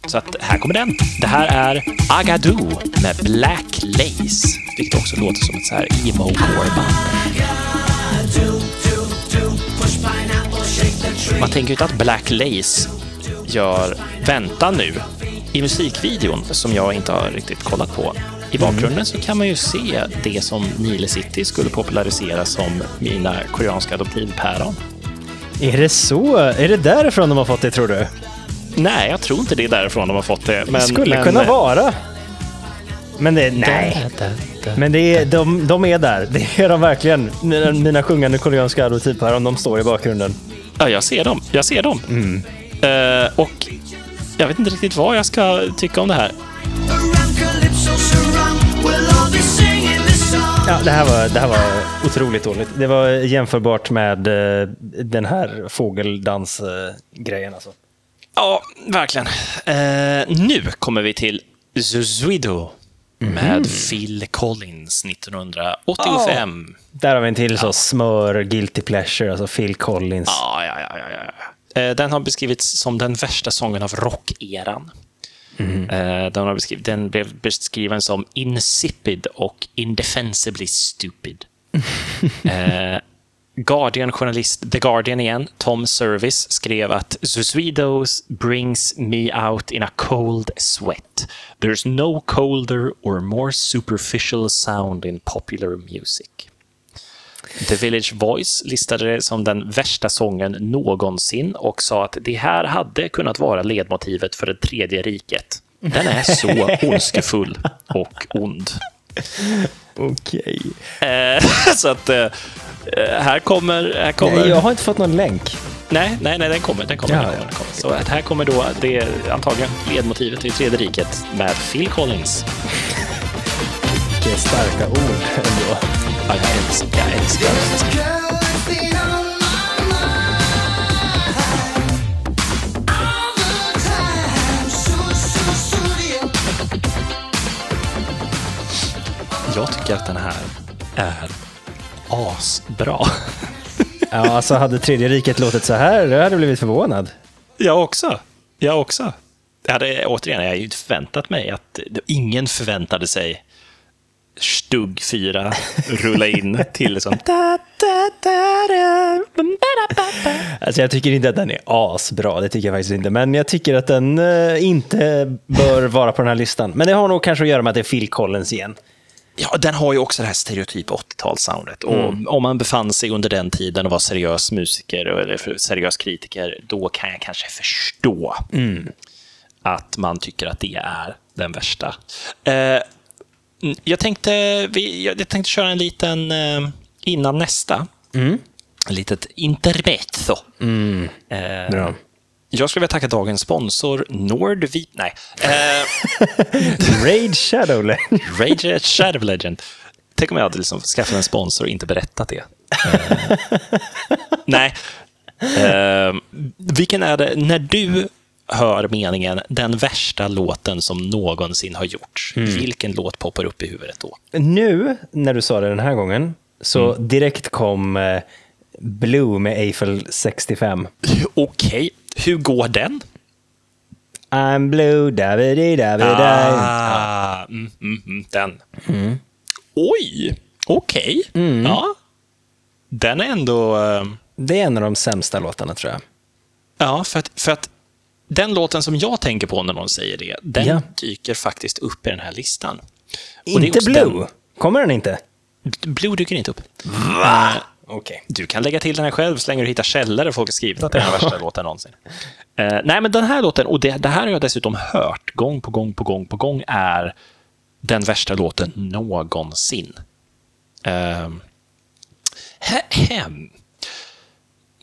[0.07, 0.97] Så att här kommer den.
[1.21, 4.47] Det här är Agadoo med Black Lace.
[4.77, 6.93] Vilket också låter som ett så här emo-core-band.
[11.39, 12.89] Man tänker ju inte att Black Lace
[13.45, 14.93] gör Vänta nu.
[15.53, 18.13] I musikvideon, som jag inte har riktigt kollat på,
[18.51, 23.35] i bakgrunden så kan man ju se det som Nile City skulle popularisera som mina
[23.51, 24.75] koreanska adoptivpäron.
[25.61, 26.37] Är det så?
[26.37, 28.07] Är det därifrån de har fått det, tror du?
[28.75, 30.63] Nej, jag tror inte det är därifrån de har fått det.
[30.65, 31.93] Men, Det skulle men, kunna vara.
[33.17, 34.07] Men det, nej.
[34.75, 36.27] Men det är, de, de är där.
[36.31, 37.31] Det är de verkligen.
[37.43, 40.33] Mina, mina sjungande koreanska adoptivpäron, de står i bakgrunden.
[40.79, 41.41] Ja, jag ser dem.
[41.51, 41.99] Jag ser dem.
[42.81, 43.67] Eh, och
[44.37, 46.31] jag vet inte riktigt vad jag ska tycka om det här.
[50.71, 51.59] Ja, det här var, det här var
[52.05, 52.69] otroligt dåligt.
[52.77, 54.67] Det var jämförbart med eh,
[55.03, 57.53] den här fågeldansgrejen.
[57.53, 57.69] Alltså.
[58.35, 59.27] Ja, verkligen.
[59.65, 61.41] Eh, nu kommer vi till
[61.83, 62.69] Zuzuido
[63.19, 66.75] med Phil Collins 1985.
[66.91, 70.29] Där har vi en till så smör, guilty pleasure, alltså Phil Collins.
[70.29, 70.97] Ja, ja, ja,
[71.75, 71.81] ja.
[71.81, 74.91] Eh, Den har beskrivits som den värsta sången av rockeran.
[75.89, 81.45] Eh, Den, har beskriv- den blev beskriven som insipid och indefensibly stupid.
[82.43, 82.99] Eh,
[83.55, 90.51] Guardian-journalist, The Guardian igen, Tom Service, skrev att Zuzuidos brings me out in a cold
[90.57, 91.27] sweat.
[91.59, 96.49] There's no colder or more superficial sound in popular music.
[97.67, 102.63] The Village Voice listade det som den värsta sången någonsin och sa att det här
[102.63, 105.61] hade kunnat vara ledmotivet för det tredje riket.
[105.79, 108.69] Den är så ondskefull och ond.
[109.95, 110.61] Okej.
[110.99, 111.43] Eh,
[111.75, 112.27] så att eh,
[113.19, 113.93] här kommer...
[114.03, 115.41] Här kommer Nej, jag har inte fått någon länk.
[115.89, 116.85] nej, nej, nej, den kommer.
[116.85, 117.73] Den kommer, Ja, den kommer, den kommer.
[117.73, 122.45] Så att här kommer då det antagligen ledmotivet till tredje riket med Phil Collins.
[124.23, 126.10] Vilka starka ord ändå.
[126.27, 127.51] Ja, jag älskar, jag älskar.
[139.55, 140.43] Jag tycker att den här
[140.95, 141.29] är
[142.09, 142.99] asbra.
[144.13, 147.09] Ja, alltså hade tredje riket låtit så här, då hade jag blivit förvånad.
[147.57, 148.19] Jag också.
[148.59, 149.13] Jag också.
[149.65, 151.79] Jag hade, återigen, jag hade ju inte förväntat mig att...
[152.05, 153.43] Ingen förväntade sig
[154.39, 155.53] Stugg 4
[155.87, 157.17] rulla in till liksom...
[160.61, 163.09] Alltså jag tycker inte att den är asbra, det tycker jag faktiskt inte.
[163.09, 166.71] Men jag tycker att den eh, inte bör vara på den här listan.
[166.75, 168.75] Men det har nog kanske att göra med att det är Phil Collins igen.
[169.35, 171.83] Ja, den har ju också det här stereotyp 80-talssoundet.
[171.83, 176.59] Och om man befann sig under den tiden och var seriös musiker eller seriös kritiker,
[176.63, 178.35] då kan jag kanske förstå
[179.61, 181.95] att man tycker att det är den värsta.
[182.43, 182.81] Eh, mm,
[183.83, 186.69] jag, tänkte, vi, jag, tänkte köra en liten, eh,
[187.03, 187.87] innan nästa,
[188.85, 190.35] ett litet intermezzo.
[191.29, 191.93] Eh, Bra.
[192.49, 194.89] jag skulle vilja tacka dagens sponsor, Nordvip...
[194.91, 195.13] Nej.
[195.41, 197.99] Eh, Raid Shadowland.
[198.39, 199.61] Rage Shadow Legend.
[200.15, 202.43] Tänk om jag hade liksom skaffat en sponsor och inte berättat det.
[202.85, 203.37] Eh,
[204.45, 204.73] nej.
[205.41, 206.13] Eh,
[206.57, 208.07] vilken är det, när du
[208.47, 213.99] hör meningen den värsta låten som någonsin har gjorts, vilken låt poppar upp i huvudet
[213.99, 214.17] då?
[214.39, 218.19] Nu, när du sa det den här gången, så direkt kom eh,
[218.79, 220.87] Blue med Eiffel 65.
[221.33, 223.01] Okej, hur går den?
[224.29, 228.61] I'm blue, davidi davidi Ah, mm, mm, mm, den.
[229.73, 230.35] Oj,
[230.67, 231.21] okej.
[231.65, 231.95] Ja.
[232.89, 233.77] Den är ändå...
[233.77, 234.03] eh,
[234.35, 236.01] Det är en av de sämsta låtarna tror jag.
[236.77, 237.69] Ja, för att, för att
[238.35, 240.81] den låten som jag tänker på när någon säger det, den Ja.
[241.01, 242.81] dyker faktiskt upp i den här listan.
[243.45, 244.27] Inte Blue?
[244.57, 245.19] Kommer den inte?
[245.63, 246.61] Den, Blue dyker inte upp.
[247.23, 247.53] Eh,
[247.87, 248.23] Okej.
[248.27, 250.51] Du kan lägga till den här själv så länge du hittar källor där folk har
[250.51, 251.91] skrivit att det är den värsta låten någonsin.
[252.55, 255.61] Eh, nej, men den här låten, och det, det här har jag dessutom hört gång
[255.61, 257.15] på gång på gång på gång, är
[257.81, 259.93] den värsta låten någonsin.
[260.87, 261.29] Uh,
[262.89, 263.49] hem.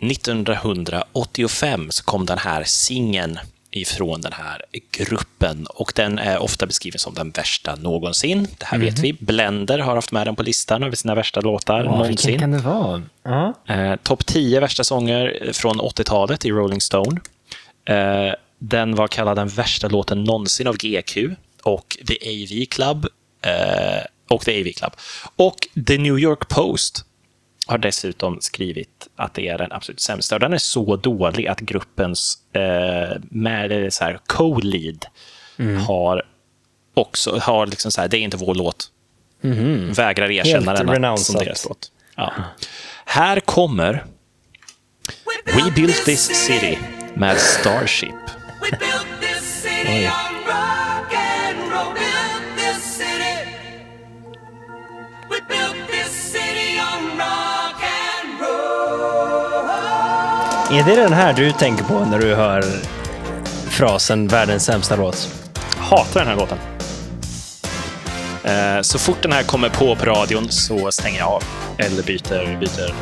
[0.01, 3.39] 1985 så kom den här singeln
[3.71, 5.67] ifrån den här gruppen.
[5.67, 8.49] Och den är ofta beskriven som den värsta någonsin.
[8.59, 9.13] Det här vet vi.
[9.13, 12.15] Blender har haft med den på listan över sina värsta låtar Åh, någonsin.
[12.17, 13.03] vilken kan det vara?
[13.23, 13.55] Ja.
[13.75, 17.21] Eh, Topp 10 värsta sånger från 80-talet i Rolling Stone.
[17.85, 21.17] Eh, den var kallad den värsta låten någonsin av GQ
[21.63, 23.07] och The AV Club.
[23.43, 24.93] Eh, och The AV Club.
[25.37, 25.57] Och
[25.87, 27.05] The New York Post
[27.67, 30.35] har dessutom skrivit att det är den absolut sämsta.
[30.37, 35.07] Och den är så dålig att gruppens eh, med eh, så här co-lead
[35.87, 36.23] har
[36.95, 38.91] också har liksom så här, det är inte vår låt.
[39.97, 41.41] Vägrar erkänna Helt den som renounced.
[41.41, 41.93] deras låt.
[42.17, 42.33] Ja.
[43.05, 44.05] Här kommer
[45.45, 46.79] We Built This City
[47.15, 48.15] med Starship.
[60.71, 62.65] Är det den här du tänker på när du hör
[63.69, 65.29] frasen världens sämsta låt?
[65.79, 66.59] Hatar den här låten.
[68.45, 71.45] Eh, Så fort den här kommer på på radion så stänger jag av
[71.79, 72.95] eller byter, byter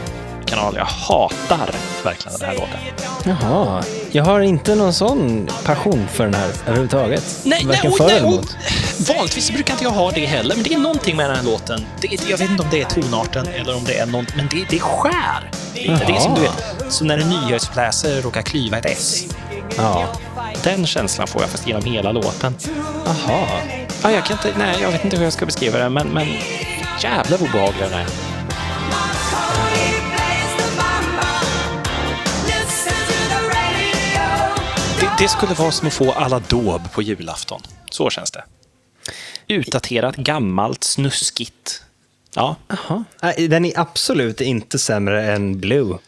[0.47, 0.75] kanal.
[0.77, 1.71] Jag hatar
[2.05, 2.79] verkligen den här låten.
[3.25, 7.25] Jaha, jag har inte någon sån passion för den här överhuvudtaget.
[7.45, 8.57] Nej, nej, Varken och, för nej eller emot.
[9.09, 11.87] vanligtvis brukar inte jag ha det heller, men det är någonting med den här låten.
[12.01, 14.67] Det, jag vet inte om det är tonarten eller om det är något, men det,
[14.71, 15.51] det skär.
[15.75, 19.25] Det är, det är som du vet, så när en nyhetsläsare råkar klyva ett S.
[19.77, 20.09] Ja.
[20.65, 22.55] Den känslan får jag fast genom hela låten.
[23.05, 23.47] Jaha.
[24.03, 26.27] Ja, jag, kan inte, nej, jag vet inte hur jag ska beskriva det, men, men
[27.03, 28.07] jävlar vad obehaglig den är.
[35.01, 37.63] Det, det skulle vara som att få alla dåb på julafton.
[37.91, 38.45] Så känns det.
[39.49, 41.83] Utdaterat, gammalt, snuskigt.
[42.35, 42.57] Ja.
[43.23, 45.99] Nej, Den är absolut inte sämre än Blue.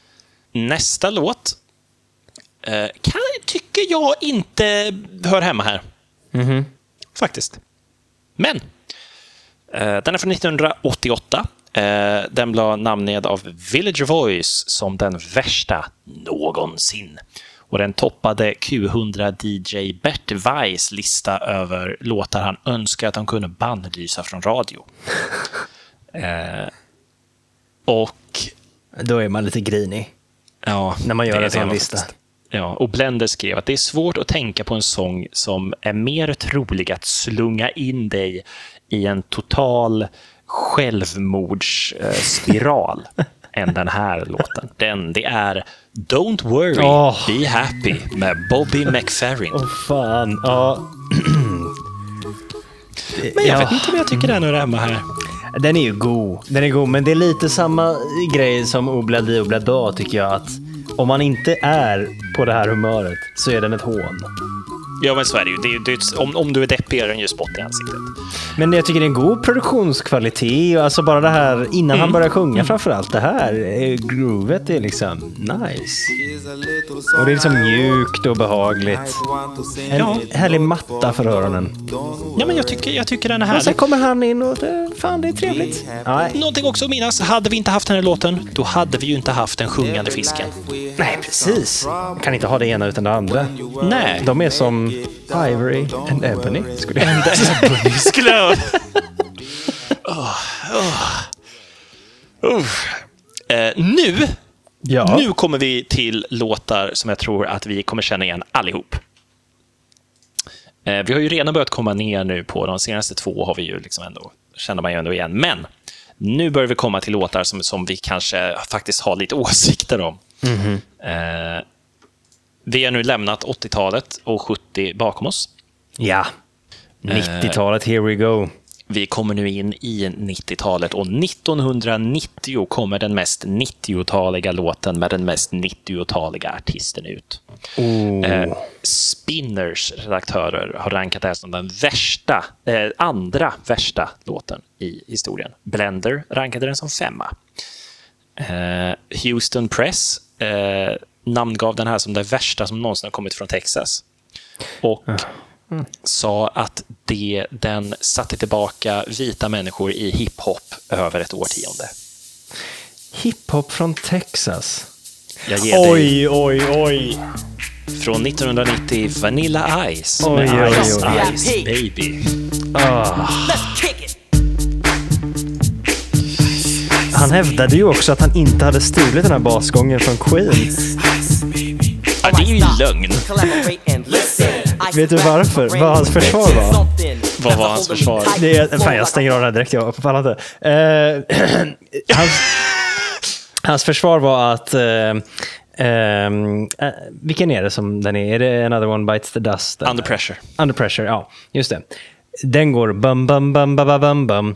[0.53, 1.57] Nästa låt
[2.63, 5.83] eh, kan, tycker jag inte hör hemma här.
[7.15, 7.61] Faktiskt.
[8.37, 8.57] Men,
[9.73, 11.47] eh, den är från 1988.
[11.73, 17.19] Eh, den blev namngedd av Village Voice som den värsta någonsin.
[17.71, 23.49] Och den toppade Q100 DJ Bert Weiss lista över låtar han önskar att han kunde
[23.49, 24.85] bannlysa från radio.
[26.13, 26.69] eh,
[27.85, 28.15] och
[29.03, 30.15] Då är man lite grinig.
[30.69, 31.97] Ja, När man gör det- en det sån lista.
[31.97, 32.19] faktiskt-
[32.51, 35.93] Ja, och Blender skrev att det är svårt att tänka på en sång som är
[35.93, 38.43] mer trolig att slunga in dig
[38.91, 40.07] i en total
[40.47, 43.07] självmordsspiral
[43.53, 44.69] än den här låten.
[44.77, 45.65] Den, det är
[46.09, 47.17] Don't worry, Åh.
[47.27, 49.53] be happy med Bobby McFerrin.
[49.55, 50.41] Åh fan.
[50.45, 50.91] Ja.
[53.23, 53.59] Det- Men jag ja.
[53.59, 54.99] vet inte om jag tycker den hör hemma här.
[55.61, 56.39] Den är ju god.
[56.49, 57.97] Den är god, men det är lite samma
[58.35, 60.33] grej som Obla di obla da, tycker jag.
[60.33, 60.49] Att
[60.97, 64.19] om man inte är på det här humöret så är den ett hån.
[65.03, 65.57] Ja, men så är det ju.
[65.57, 67.97] Det är, det är, om, om du är deppig är den ju spott i ansiktet.
[68.59, 70.79] Men jag tycker det är en god produktionskvalitet.
[70.79, 73.13] Och alltså bara det här innan han börjar sjunga framför allt.
[73.13, 73.53] Det här
[74.15, 76.13] groovet är liksom nice.
[77.19, 78.99] Och det är liksom mjukt och behagligt.
[79.91, 80.17] En Ja.
[80.33, 81.89] härlig matta för öronen.
[82.39, 83.77] Ja, men jag tycker, jag tycker den är Och sen härlig.
[83.77, 85.85] kommer han in och det, fan det är trevligt.
[86.07, 89.07] Nej, Någonting också att minnas, hade vi inte haft den här låten, då hade vi
[89.07, 90.47] ju inte haft den sjungande fisken.
[90.97, 91.85] nej precis.
[91.87, 93.47] Man kan inte ha det ena utan det andra.
[93.83, 94.23] Nej.
[94.27, 94.88] De är som
[95.51, 96.63] Ivory and Ebony.
[96.77, 97.37] Skulle jag
[98.01, 98.59] skulle jag...
[102.41, 102.87] Uff.
[103.49, 104.17] Eh, nu,
[104.81, 105.17] Ja.
[105.19, 108.97] nu kommer vi till låtar som jag tror att vi kommer känna igen allihop.
[110.85, 113.63] Eh, vi har ju redan börjat komma ner nu på de senaste två har vi
[113.63, 115.33] ju liksom ändå, känner man ju ändå igen.
[115.33, 115.67] Men
[116.17, 120.19] nu börjar vi komma till låtar som, som vi kanske faktiskt har lite åsikter om.
[121.05, 121.65] Eh,
[122.71, 125.49] vi har nu lämnat 80-talet och 70 bakom oss.
[125.99, 126.27] Ja.
[127.03, 128.49] 90-talet, here we go.
[128.87, 135.25] Vi kommer nu in i 90-talet och 1990 kommer den mest 90-taliga låten med den
[135.25, 137.41] mest 90-taliga artisten ut.
[138.25, 145.03] Eh, Spinners redaktörer har rankat det här som den värsta, eh, andra värsta låten i
[145.07, 145.51] historien.
[145.63, 147.37] Blender rankade den som femma.
[148.37, 150.97] Eh, Houston Press eh,
[151.35, 154.05] namngav den här som det värsta som någonsin har kommit från Texas.
[154.81, 155.05] Och
[156.05, 161.89] sa att det, den satte tillbaka vita människor i hiphop över ett årtionde.
[163.13, 164.87] Hiphop från Texas.
[165.49, 167.19] Jag ger dig Oj, oj, oj.
[168.05, 171.37] från 1990 Vanilla Ice Oj, med oj, Ice oj.
[171.37, 172.25] Ice Baby.
[177.15, 180.55] Han hävdade ju också att han inte hade stulit den här basgången från Queen.
[182.33, 183.11] Ja, det är ju lögn.
[184.95, 185.69] Vet du varför?
[185.81, 186.87] Vad hans försvar var?
[187.43, 188.23] Vad var hans försvar?
[188.41, 189.73] Det är, fan, jag stänger av den här direkt.
[189.73, 190.43] Jag pallar inte.
[190.71, 191.39] Eh,
[192.17, 192.31] hans,
[193.63, 194.75] hans försvar var att...
[194.75, 194.81] eh,
[195.87, 196.89] ehm, eh,
[197.23, 198.35] vilken är det som den är?
[198.35, 199.83] Är det Another One Bites the Dust?
[199.83, 200.39] Under pressure.
[200.59, 201.31] Under Pressure, ja.
[201.53, 201.83] Just det.
[202.43, 204.55] Den går bum, bum, bum, bum, bum, bum, bum.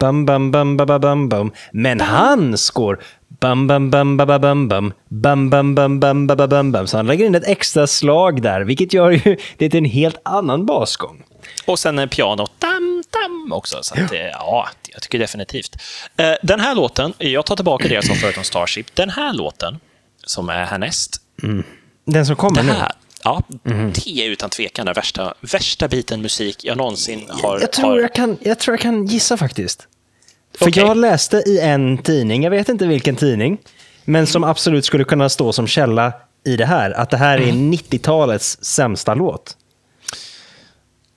[0.00, 1.52] Bum, bum, bum, bum, bum, bum, bum.
[1.72, 2.98] Men hans går
[3.40, 4.92] bum, bum, bum, bum, bum, bum.
[5.08, 6.86] Bum, bum, bum, bum, bum, bum, bum, bum.
[6.86, 10.18] Så han lägger in ett extra slag där, vilket gör ju det till en helt
[10.22, 11.22] annan basgång.
[11.66, 13.78] Och sen en piano tam, tam också.
[13.82, 15.76] Så att, ja, jag tycker definitivt.
[16.16, 18.94] Eh, Den här låten, jag tar tillbaka det jag sa förut om Starship.
[18.94, 19.78] Den här låten,
[20.26, 21.16] som är härnäst,
[22.04, 22.72] Den som kommer nu.
[23.24, 23.42] ja,
[23.94, 27.60] det är utan tvekan den värsta, värsta biten musik jag någonsin har...
[27.60, 29.88] Jag tror jag, kan, jag tror jag kan gissa faktiskt.
[30.58, 30.82] För Okej.
[30.82, 33.58] jag läste i en tidning, jag vet inte vilken tidning,
[34.04, 36.12] men som absolut skulle kunna stå som källa
[36.46, 39.56] i det här, att det här är 90-talets sämsta låt.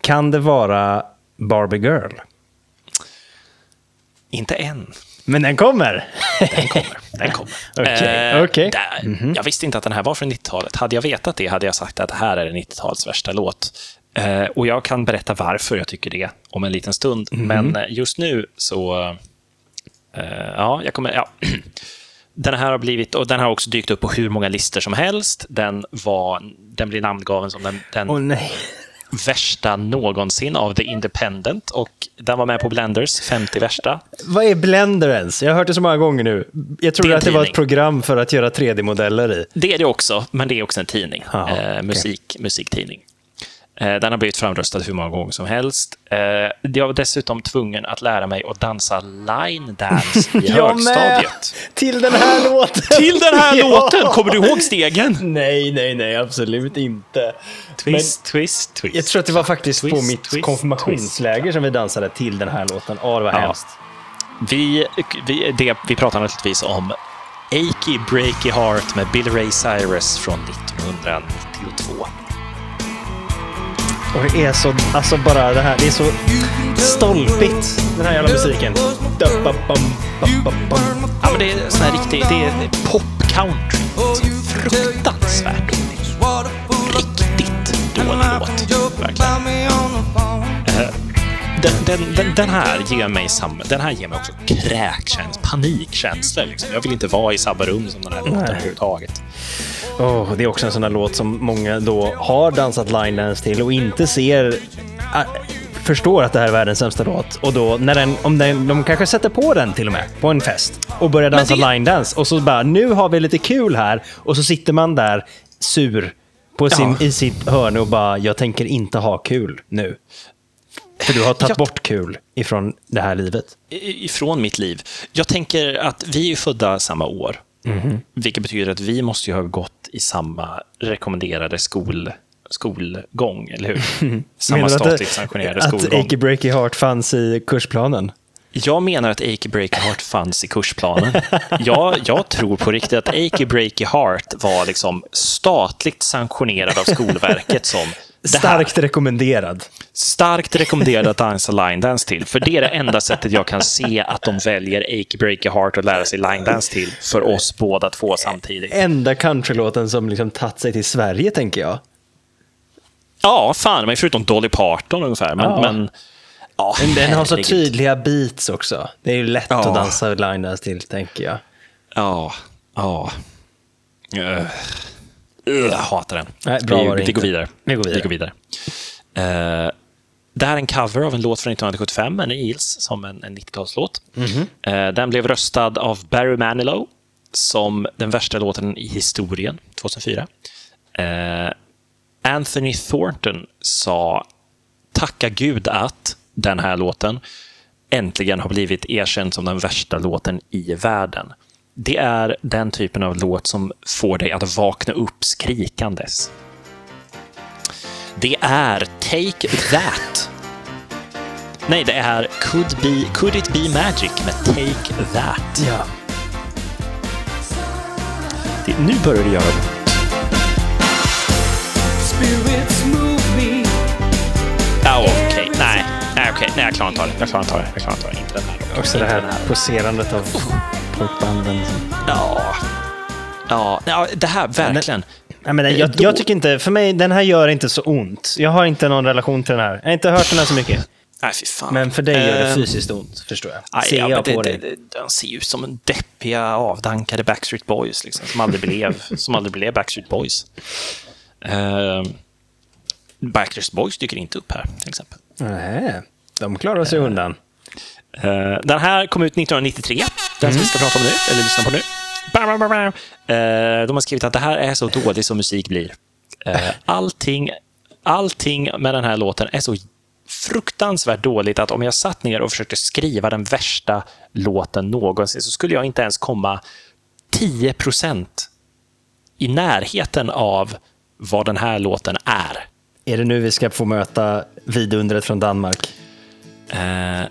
[0.02, 1.04] Kan det vara
[1.38, 2.12] Barbie Girl?
[4.32, 4.92] Inte än.
[5.26, 6.08] Men den kommer!
[6.40, 6.98] Den kommer.
[7.12, 7.52] Den kommer.
[7.78, 8.70] Okej, Eh, okej.
[8.72, 10.76] där- Jag visste inte att den här var från 90-talet.
[10.76, 13.72] Hade jag vetat det hade jag sagt att det här är 90-talets värsta låt.
[14.14, 17.28] Eh, och jag kan berätta varför jag tycker det om en liten stund.
[17.32, 17.48] Mhm.
[17.48, 19.16] Men eh, just nu så...
[20.14, 20.24] eh,
[20.56, 21.14] ja, jag kommer...
[21.14, 21.30] Ja.
[22.34, 24.94] Den här har blivit, och den har också dykt upp på hur många listor som
[24.94, 25.46] helst.
[25.50, 28.52] Den, var, den blir namngaven som den, den nej.
[29.28, 31.70] värsta någonsin av The Independent.
[31.70, 34.00] Och den var med på Blenders 50 värsta.
[34.26, 35.44] Vad är Blender ens?
[35.44, 36.50] Jag har hört det så många gånger nu.
[36.80, 39.46] Jag trodde att det var ett program för att göra 3D-modeller i.
[39.54, 41.24] Det är det också, men det är också en tidning.
[41.34, 43.02] Jaha, eh, musik, Musiktidning.
[43.82, 45.96] Eh, den har blivit framröstad hur många gånger som helst.
[46.12, 46.18] Eh,
[46.62, 51.56] jag var dessutom tvungen att lära mig att dansa line dance i högstadiet.
[51.74, 52.84] Till den här låten!
[52.98, 53.68] Till den här Ja.
[53.68, 54.08] låten!
[54.08, 55.18] Kommer du ihåg stegen?
[55.22, 57.34] Nej, nej, nej, absolut inte.
[57.84, 58.96] Twist, twist, twist.
[58.96, 62.38] Jag tror att det var faktiskt på Twist, mitt twist, konfirmationsläger som vi dansade till
[62.38, 62.98] den här låten.
[63.04, 63.40] Ja, det var Ja.
[63.40, 63.68] hemskt.
[64.50, 64.86] Vi,
[65.28, 66.94] vi, det, vi pratar naturligtvis om
[67.52, 72.06] Achy Breaky Heart med Billy Ray Cyrus från 1992.
[74.16, 76.06] Och det är så, alltså bara det här, det är så
[76.76, 78.74] stolpigt, den här jävla musiken.
[81.22, 83.78] Ja, men det är sån här riktig, det är pop-country.
[84.70, 85.72] Fruktansvärt
[86.96, 89.00] Riktigt dålig låt.
[89.00, 89.51] Verkligen.
[91.62, 96.46] Den, den, den, den här ger mig samma, den här ger mig också kräkkänsla, panikkänslor.
[96.46, 96.70] Liksom.
[96.74, 99.22] Jag vill inte vara i samma rum som den här låten överhuvudtaget.
[100.00, 103.44] Oh, det är också en sån här låt som många då har dansat line dance
[103.44, 104.48] till och inte ser
[105.16, 105.22] äh,
[105.84, 107.36] förstår att det här är världens sämsta låt.
[107.42, 110.28] Och då, när den, om den, de kanske sätter på den till och med, på
[110.28, 112.20] en fest, och börjar dansa det- line dance.
[112.20, 114.04] Och så bara, nu har vi lite kul här.
[114.16, 115.26] Och så sitter man där
[115.60, 116.14] sur
[116.58, 117.06] på sin, Ja.
[117.06, 119.96] i sitt hörn och bara, jag tänker inte ha kul nu.
[121.02, 123.46] För du har tagit Jag- bort kul ifrån det här livet.
[123.70, 124.82] Ifrån mitt liv.
[125.12, 127.42] Jag tänker att vi är ju födda samma år.
[128.14, 132.12] Vilket betyder att vi måste ju ha gått i samma rekommenderade skol,
[132.50, 134.24] skolgång, eller hur?
[134.38, 136.00] Samma att statligt sanktionerade Att skolgång.
[136.06, 138.12] Achy Breaky Heart fanns i kursplanen.
[138.52, 141.14] Jag menar att Achy Breaky Heart fanns i kursplanen.
[141.60, 147.66] Jag, jag tror på riktigt att Achy Breaky Heart var liksom statligt sanktionerad av Skolverket
[147.66, 147.88] som.
[148.24, 149.64] Starkt rekommenderad.
[149.94, 152.26] Starkt rekommenderad att dansa line dance till.
[152.26, 155.78] För det är det enda sättet jag kan se att de väljer Achy Breaky Heart
[155.78, 158.74] att lära sig line dance till för oss båda två samtidigt.
[158.74, 161.80] Enda countrylåten som liksom tagit sig till Sverige, tänker jag.
[163.22, 165.36] Ja, fan, men förutom Dolly Parton ungefär.
[165.36, 165.62] Men, Ja.
[165.62, 165.90] men
[166.62, 168.90] ja, Men den har så tydliga beats också.
[169.04, 169.60] Det är ju lätt Ja.
[169.60, 171.38] att dansa line dance till, tänker jag.
[171.96, 172.34] Ja,
[172.76, 173.12] ja.
[174.18, 174.44] Uh,
[175.46, 176.26] jag hatar den.
[176.46, 177.48] Nej, bra vi, var det vi, går vidare.
[177.64, 177.98] Vi går vidare.
[177.98, 178.32] Vi går vidare.
[179.14, 179.72] Eh,
[180.34, 183.38] det här är en cover av en låt från 1975, en Eels, som en, en
[183.38, 184.02] 90-talslåt.
[184.14, 184.48] Mhm.
[184.62, 186.88] Eh, den blev röstad av Barry Manilow
[187.34, 190.28] som den värsta låten i historien, 2004.
[190.94, 191.52] Eh,
[192.24, 194.26] Anthony Thornton sa
[194.94, 197.20] tacka gud att den här låten
[197.90, 201.34] äntligen har blivit erkänd som den värsta låten i världen.
[201.74, 206.32] Det är den typen av låt som får dig att vakna upp skrikandes.
[208.16, 210.30] Det är Take That.
[211.68, 215.64] Nej, det är Could, be, Could It Be Magic med Take That.
[215.68, 215.86] Ja.
[218.66, 219.82] Det, nu börjar det göra ont.
[222.02, 223.66] Spirits move me.
[224.98, 225.31] Okej.
[226.22, 226.50] Nej, okej.
[226.56, 227.14] Nej, jag klarar inte av det.
[227.20, 227.68] Jag klarar inte av det.
[227.74, 228.20] Jag klarar inte av det.
[228.20, 228.80] Inte den här.
[228.80, 229.48] Också det här den här.
[229.48, 230.26] poserandet av
[230.94, 231.60] punkbanden.
[232.08, 232.56] Ja.
[233.50, 235.04] Ja, ja, det här verkligen.
[235.44, 238.36] Nej, men jag, jag tycker inte, för mig, den här gör inte så ont.
[238.40, 239.74] Jag har inte någon relation till den här.
[239.84, 240.90] Jag har inte hört den här så mycket.
[241.22, 241.74] Nej, fy fan.
[241.74, 243.62] Men för dig gör det Eh, fysiskt ont, förstår jag.
[243.72, 244.58] aj, Ser ja, jag på det, dig.
[244.62, 248.62] det, det, de ser ju ut som en deppiga, avdankade Backstreet Boys, liksom, som, aldrig
[248.62, 250.46] blev, som aldrig blev Backstreet Boys.
[251.50, 252.04] Uh,
[253.20, 255.18] Backstreet Boys dyker inte upp här, till exempel.
[255.38, 256.02] Nej,
[256.42, 257.36] de klarar sig undan.
[258.14, 260.04] Eh, den här kom ut 1993,
[260.42, 261.82] den som vi ska prata om nu, eller lyssna på nu.
[262.34, 262.94] Bam, bam, bam,
[263.28, 265.94] eh, de har skrivit att det här är så dåligt som musik blir.
[266.46, 267.50] Eh, allting,
[268.04, 269.76] allting med den här låten är så
[270.30, 275.52] fruktansvärt dåligt att om jag satt ner och försökte skriva den värsta låten någonsin så
[275.52, 276.60] skulle jag inte ens komma
[277.32, 278.26] 10%
[279.38, 280.76] i närheten av
[281.18, 282.58] vad den här låten är.
[283.06, 285.94] Är det nu vi ska få möta vidundret från Danmark?
[286.72, 287.28] Eh,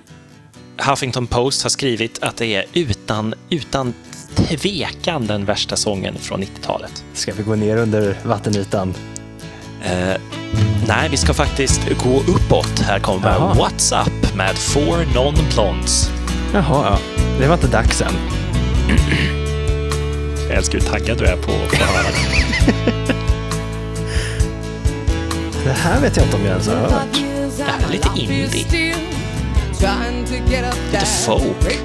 [0.77, 3.95] Huffington Post har skrivit att det är utan, utan
[4.35, 7.05] tvekan den värsta sången från 90-talet.
[7.15, 8.95] Ska vi gå ner under vattenytan?
[9.85, 10.15] Eh,
[10.89, 12.79] nej, vi ska faktiskt gå uppåt.
[12.81, 13.55] Här kommer Jaha.
[13.55, 16.11] What's Up med Four Non-Blondes.
[16.55, 16.99] Jaha, ja.
[17.41, 18.15] Det var inte dags än.
[20.49, 23.11] Jag älskar hur taggad du är på att få höra det.
[25.65, 27.21] Det här vet jag inte om jag ens har hört.
[27.57, 29.10] Det här är lite indie.
[29.81, 31.81] Lite folk.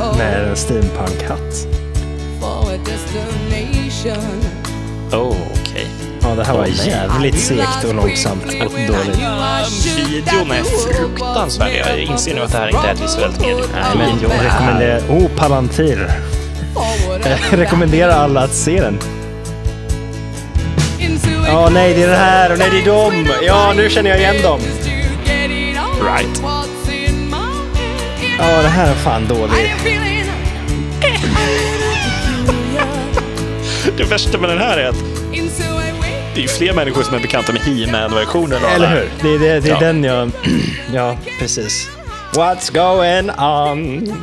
[0.00, 1.66] Ja, med en steampunk-hatt.
[5.12, 5.86] Oh, okej.
[6.22, 9.18] Ja, det här var jävligt segt och långsamt och dåligt.
[9.96, 11.70] Videon är fruktansvärd.
[11.86, 13.60] Jag inser nu att det här inte är ett visuellt medium.
[13.72, 15.00] Nej, men jag rekommenderar...
[15.08, 16.10] Oh, Palantir.
[17.24, 18.98] Jag rekommenderar alla att se den.
[21.46, 23.28] Ja, nej, det är det här och nej, det är dem.
[23.46, 24.60] Ja, nu känner jag igen dem.
[26.04, 26.42] Right.
[28.38, 29.54] Ja, det här är fan dåligt.
[33.96, 34.96] Det värsta med den här är att
[36.34, 39.08] det är ju fler människor som är bekanta med He-Man-versionen Eller hur?
[39.22, 39.78] Det är, det, det är Ja.
[39.80, 40.30] den jag...
[40.94, 41.90] Ja, precis.
[42.34, 44.14] What's going on?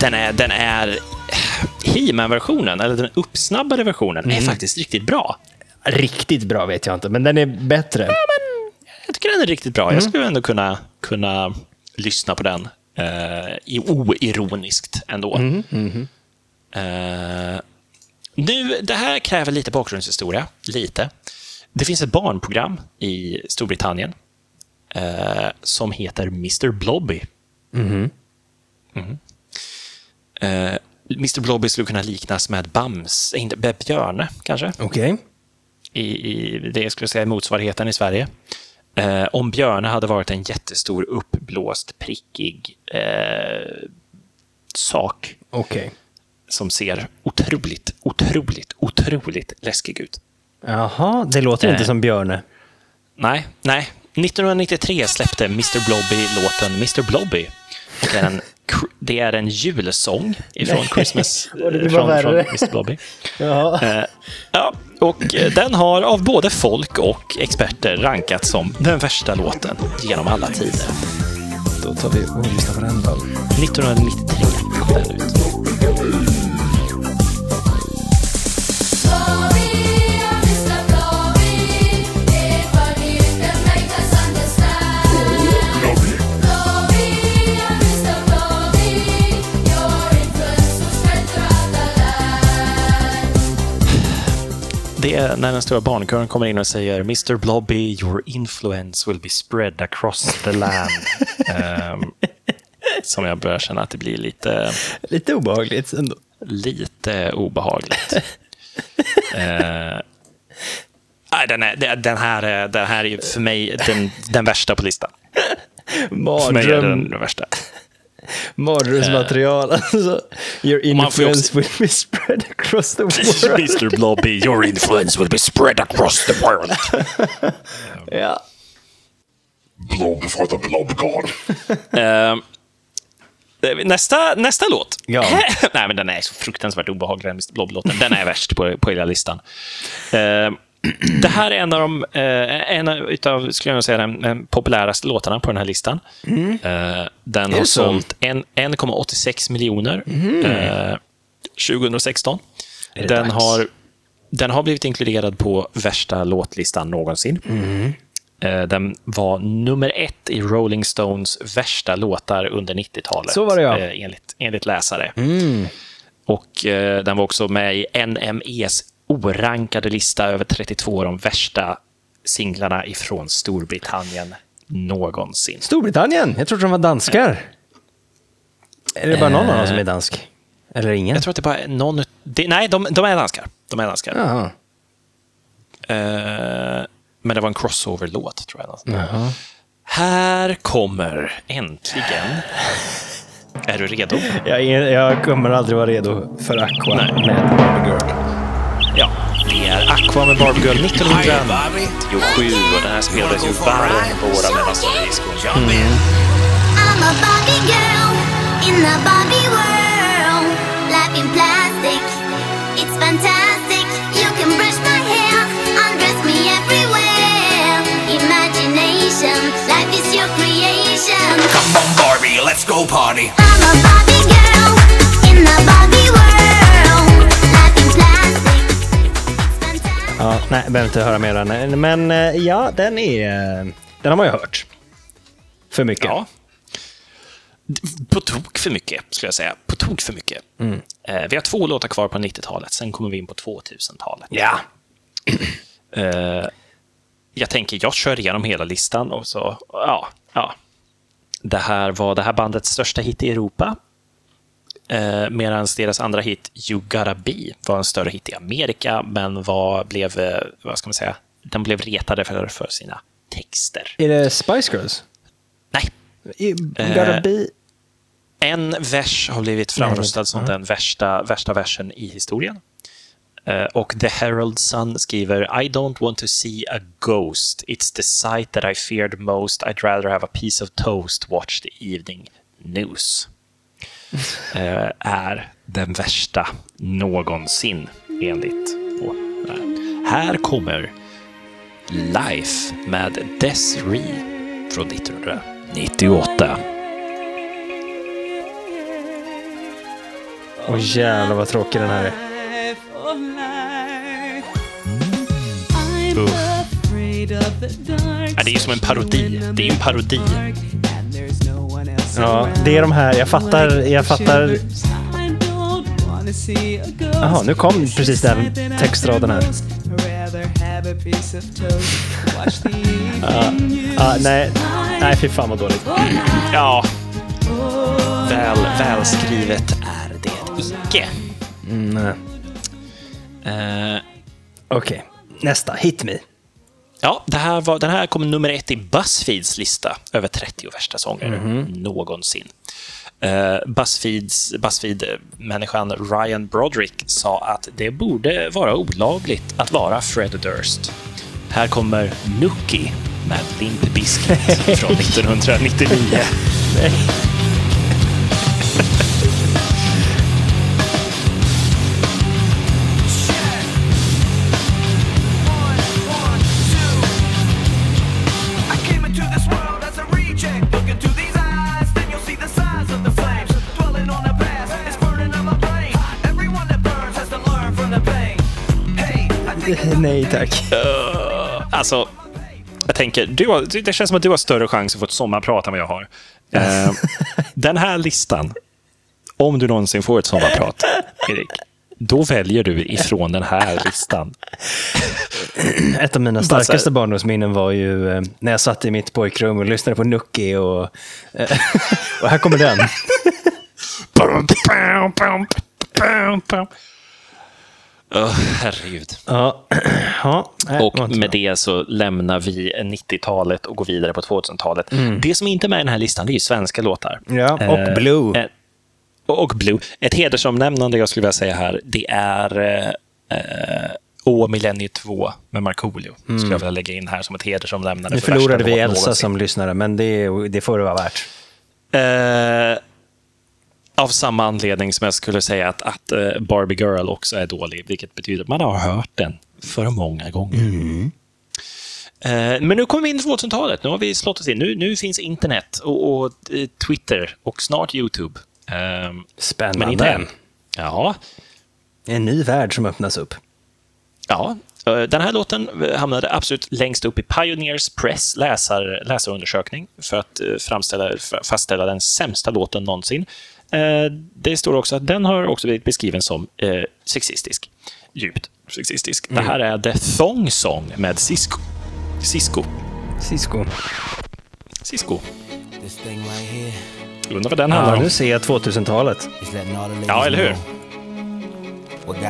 [0.00, 0.32] Den är...
[0.32, 0.98] Den är
[1.84, 5.38] He-Man-versionen, eller den uppsnabbade versionen, är faktiskt riktigt bra.
[5.82, 8.08] Riktigt bra vet jag inte, men den är bättre.
[9.06, 9.94] Jag tycker den är riktigt bra.
[9.94, 11.54] Jag skulle ändå kunna, kunna
[11.96, 15.36] lyssna på den eh, oironiskt ändå.
[16.74, 17.60] Eh,
[18.34, 20.46] nu, det här kräver lite bakgrundshistoria.
[20.68, 21.10] Lite.
[21.72, 24.14] Det finns ett barnprogram i Storbritannien
[24.94, 26.70] eh, som heter Mr.
[26.70, 27.22] Blobby.
[27.72, 28.10] Mhm.
[30.40, 30.72] Eh,
[31.10, 31.40] Mr.
[31.40, 35.16] Blobby skulle kunna liknas med Bams, inte med Björne kanske Okej.
[35.92, 38.28] i, i det jag skulle säga motsvarigheten i Sverige.
[38.94, 43.88] Eh, om Björne hade varit en jättestor uppblåst, prickig eh,
[44.74, 45.90] sak Okej.
[46.48, 50.20] som ser otroligt, otroligt, otroligt läskig ut.
[50.66, 51.86] Jaha, det låter inte Eh.
[51.86, 52.42] som Björne.
[53.16, 53.88] Nej, nej.
[54.16, 55.86] 1993 släppte Mr.
[55.86, 57.02] Blobby låten Mr.
[57.10, 57.46] Blobby.
[58.00, 58.40] Det är en,
[58.98, 61.48] det är en julsång ifrån Christmas.
[61.54, 62.34] Blir från, från.
[62.34, 62.70] Mr.
[62.70, 62.98] Blobby.
[63.38, 63.80] Ja.
[63.82, 64.04] Eh,
[64.52, 69.76] ja, och eh, den har av både folk och experter rankats som den värsta låten
[70.02, 70.86] genom alla tider.
[71.82, 73.16] Då tar vi och lyssnar på den då.
[73.64, 74.36] 1993
[74.80, 76.43] kom den ut.
[95.04, 97.36] Det är när den stora barnkören kommer in och säger Mr.
[97.36, 100.90] Blobby, your influence will be spread across the land.
[101.46, 102.02] Ehm,
[103.02, 106.16] som jag börjar känna att det blir lite, Lite obehagligt ändå.
[106.40, 108.14] lite obehagligt.
[109.34, 109.98] Eh,
[111.32, 114.74] nej, den, är, den- den, här, är- den här är för mig den, den värsta
[114.76, 115.10] på listan.
[115.86, 117.44] För mig är Mardröm, den värsta.
[118.54, 119.70] Mardrömsmaterial.
[119.72, 120.20] Alltså,
[120.62, 123.02] your influence will be spread across the
[123.48, 123.60] world.
[123.60, 123.96] Mr.
[123.96, 126.72] Blobby, your influence will be spread across the world.
[128.10, 128.42] Ja.
[129.76, 131.30] Blob for the blob god.
[133.62, 134.96] Eh, nästa, nästa låt.
[135.06, 135.24] Ja.
[135.74, 137.52] Nej, men den är så fruktansvärt obehaglig, den Mr.
[137.52, 137.98] Blob-låten.
[138.00, 139.40] Den är värst på, på hela listan.
[140.12, 140.50] Eh,
[141.22, 145.06] det här är en av de eh, en utav, skulle jag säga, den, den populäraste
[145.06, 146.00] låtarna på den här listan.
[146.62, 147.64] Eh, den har så?
[147.84, 150.02] sålt en- 1,86 miljoner
[150.44, 150.96] eh,
[151.68, 152.38] 2016.
[152.94, 153.32] det Den dags?
[153.44, 153.66] har
[154.30, 157.40] den har blivit inkluderad på värsta låtlistan någonsin.
[158.40, 163.32] Eh, Den var nummer ett i Rolling Stones värsta låtar under 90-talet.
[163.32, 163.78] Så var det, ja.
[163.78, 165.12] eh, enligt, enligt läsare.
[166.26, 171.78] Och eh, den var också med i NMEs orankade lista över 32 av de värsta
[172.24, 174.34] singlarna ifrån Storbritannien
[174.66, 175.60] någonsin.
[175.60, 176.34] Storbritannien!
[176.38, 177.42] Jag trodde de var danskar.
[178.94, 180.28] Är det bara någon av dem som är dansk?
[180.74, 181.14] Eller ingen?
[181.14, 182.04] Jag tror att det bara är någon...
[182.22, 183.46] Det, nej, de, de är danskar.
[183.70, 184.14] De är danskar.
[184.16, 184.50] Jaha.
[185.88, 186.86] Eh,
[187.22, 188.98] men det var en crossover-låt, tror jag.
[189.82, 192.26] Här kommer äntligen...
[193.66, 194.16] Är du redo?
[194.46, 198.43] Jag, jag kommer aldrig vara redo för Aqua med Barbie Girl.
[198.96, 199.10] Ja,
[199.50, 204.54] det är Aqua med Barbie Girl 1997 och den här spelades ju varm på våra
[204.54, 205.34] mellanstadiediskon.
[205.56, 205.70] Mm.
[205.70, 205.92] Mm.
[206.82, 208.10] I'm a Barbie girl
[208.68, 210.46] in the Barbie world.
[210.94, 212.02] Life in plastic,
[212.80, 213.86] it's fantastic.
[214.20, 215.38] You can brush my hair,
[215.84, 217.74] undress me everywhere.
[218.20, 219.38] Imagination,
[219.72, 221.34] life is your creation.
[221.56, 223.53] Come on, Barbie, let's go party.
[230.24, 231.80] Ja, nej, behöver inte höra mer än.
[231.80, 233.28] Men eh, ja, den är...
[234.02, 234.66] Den har man ju hört.
[235.70, 236.04] För mycket.
[236.04, 236.26] Ja.
[238.08, 239.56] På tok för mycket, skulle jag säga.
[239.66, 240.42] På tok för mycket.
[241.08, 244.26] Eh, vi har två låtar kvar på 90-talet, sen kommer vi in på 2000-talet.
[244.30, 244.60] Ja.
[245.96, 246.46] Eh,
[247.34, 250.54] jag tänker, jag kör igenom hela listan och så, ja, ja.
[251.42, 253.76] Det här var det här bandets största hit i Europa.
[254.88, 257.34] Eh, Medan deras andra hit, You Gotta Be,
[257.66, 261.62] var en större hit i Amerika, men var, blev, eh, vad ska man säga, den
[261.62, 263.94] blev retade för, för sina texter.
[263.98, 265.04] Är det Spice Girls?
[265.70, 265.90] Nej,
[266.76, 267.46] Eh, Gotta be...
[268.40, 272.60] En vers har blivit framröstad som den värsta, värsta versen i historien.
[273.44, 277.64] Eh, och The Herald Sun skriver I don't want to see a ghost.
[277.66, 279.62] It's the sight that I feared most.
[279.62, 282.28] I'd rather have a piece of toast watch the evening
[282.58, 283.28] news.
[284.54, 286.46] Eh, är den värsta
[286.76, 287.88] någonsin
[288.22, 289.14] enligt på.
[290.10, 290.92] Här kommer
[291.88, 294.14] Life med Desiree
[294.70, 296.58] från 1998.
[300.68, 302.12] Åh jävlar vad tråkig den här är.
[308.36, 309.40] Ja, det är ju som en parodi.
[309.52, 310.20] Det är ju en parodi.
[312.16, 314.58] Ja, det är de här, jag fattar, jag fattar.
[317.12, 319.42] Jaha, nu kom precis den textraden här.
[323.96, 324.50] Ja, nej,
[325.00, 325.86] nej fy fan vad dåligt.
[326.52, 326.84] Ja.
[328.30, 331.06] Väl, välskrivet är det icke.
[331.70, 331.96] Mm.
[333.44, 334.00] Eh,
[334.68, 335.04] Okej,
[335.42, 335.72] nästa.
[335.72, 336.12] Hit me.
[337.04, 340.98] Ja, det här var, den här kom nummer ett i Buzzfeeds lista över 30 värsta
[340.98, 341.60] sånger Mhm.
[341.62, 342.48] någonsin.
[343.24, 350.92] Uh, Buzzfeeds, Buzzfeed-människan Ryan Broderick sa att det borde vara olagligt att vara Fred Durst.
[351.50, 352.92] Här kommer Nookie
[353.28, 354.36] med Limp Bizkit
[354.78, 356.18] från 1999.
[380.04, 380.64] Nej tack.
[381.72, 382.08] Alltså,
[382.86, 385.10] jag tänker, du har, det känns som att du har större chans att få ett
[385.10, 386.08] sommarprat än vad jag har.
[386.50, 386.92] Eh,
[387.54, 388.52] den här listan,
[389.36, 390.82] om du någonsin får ett sommarprat,
[391.28, 391.48] Erik,
[391.98, 394.34] då väljer du ifrån den här listan.
[396.00, 399.64] Ett av mina starkaste barndomsminnen var ju eh, när jag satt i mitt pojkrum och
[399.64, 400.82] lyssnade på Nookie och,
[402.22, 402.78] och här kommer den.
[408.14, 408.30] Åh,
[408.62, 409.08] herregud.
[409.26, 409.64] Ja,
[410.24, 414.90] ja nej, Och med det så lämnar vi 90-talet och går vidare på 2000-talet.
[415.22, 417.20] Det som inte är med i den här listan det är svenska låtar.
[417.26, 417.38] Mm.
[417.38, 418.38] Ja, och Eh, Blue.
[418.40, 418.46] eh,
[419.26, 419.78] och Blue.
[420.00, 422.88] Ett hedersomnämnande jag skulle vilja säga här, det är eh,
[423.38, 423.90] eh,
[424.24, 426.14] Å Millennium 2 med Markoolio.
[426.24, 428.08] Skulle jag vilja lägga in här som ett hedersomnämnande.
[428.08, 428.14] Mm.
[428.16, 429.14] Nu för förlorade vi Elsa någonsin.
[429.14, 431.26] som lyssnare, men det, det får det vara värt.
[431.92, 432.82] Eh,
[433.94, 437.84] av samma anledning som jag skulle säga att, att eh, Barbie Girl också är dålig,
[437.86, 441.10] vilket betyder att man har hört den för många gånger.
[442.20, 443.84] Eh, men nu kommer vi in i 2000-talet.
[443.84, 444.58] Nu har vi slått oss in.
[444.58, 448.40] Nu, nu finns internet och, och eh, Twitter och snart YouTube.
[448.66, 450.08] Eh, men inte Spännande.
[450.08, 450.26] än.
[450.76, 451.14] Ja,
[452.06, 453.34] En ny värld som öppnas upp.
[454.28, 460.40] Ja, den här låten hamnade absolut längst upp i Pioneers Press läsar, läsarundersökning för att
[460.60, 461.10] framställa,
[461.44, 463.26] fastställa den sämsta låten någonsin.
[463.74, 466.68] Eh, Det står också att den har också blivit beskriven som eh,
[467.04, 467.70] sexistisk.
[468.12, 469.26] Djupt sexistisk.
[469.28, 471.58] Det här är The Thong Song med Cisco.
[472.22, 472.64] Cisco.
[473.20, 473.64] Cisco.
[474.82, 475.18] Cisco.
[475.82, 476.72] This thing right here
[477.36, 478.02] Undrar vad den handlar om.
[478.02, 479.28] nu ser jag 2000-talet.
[479.42, 480.56] is letting all the ladies Ja, eller hur?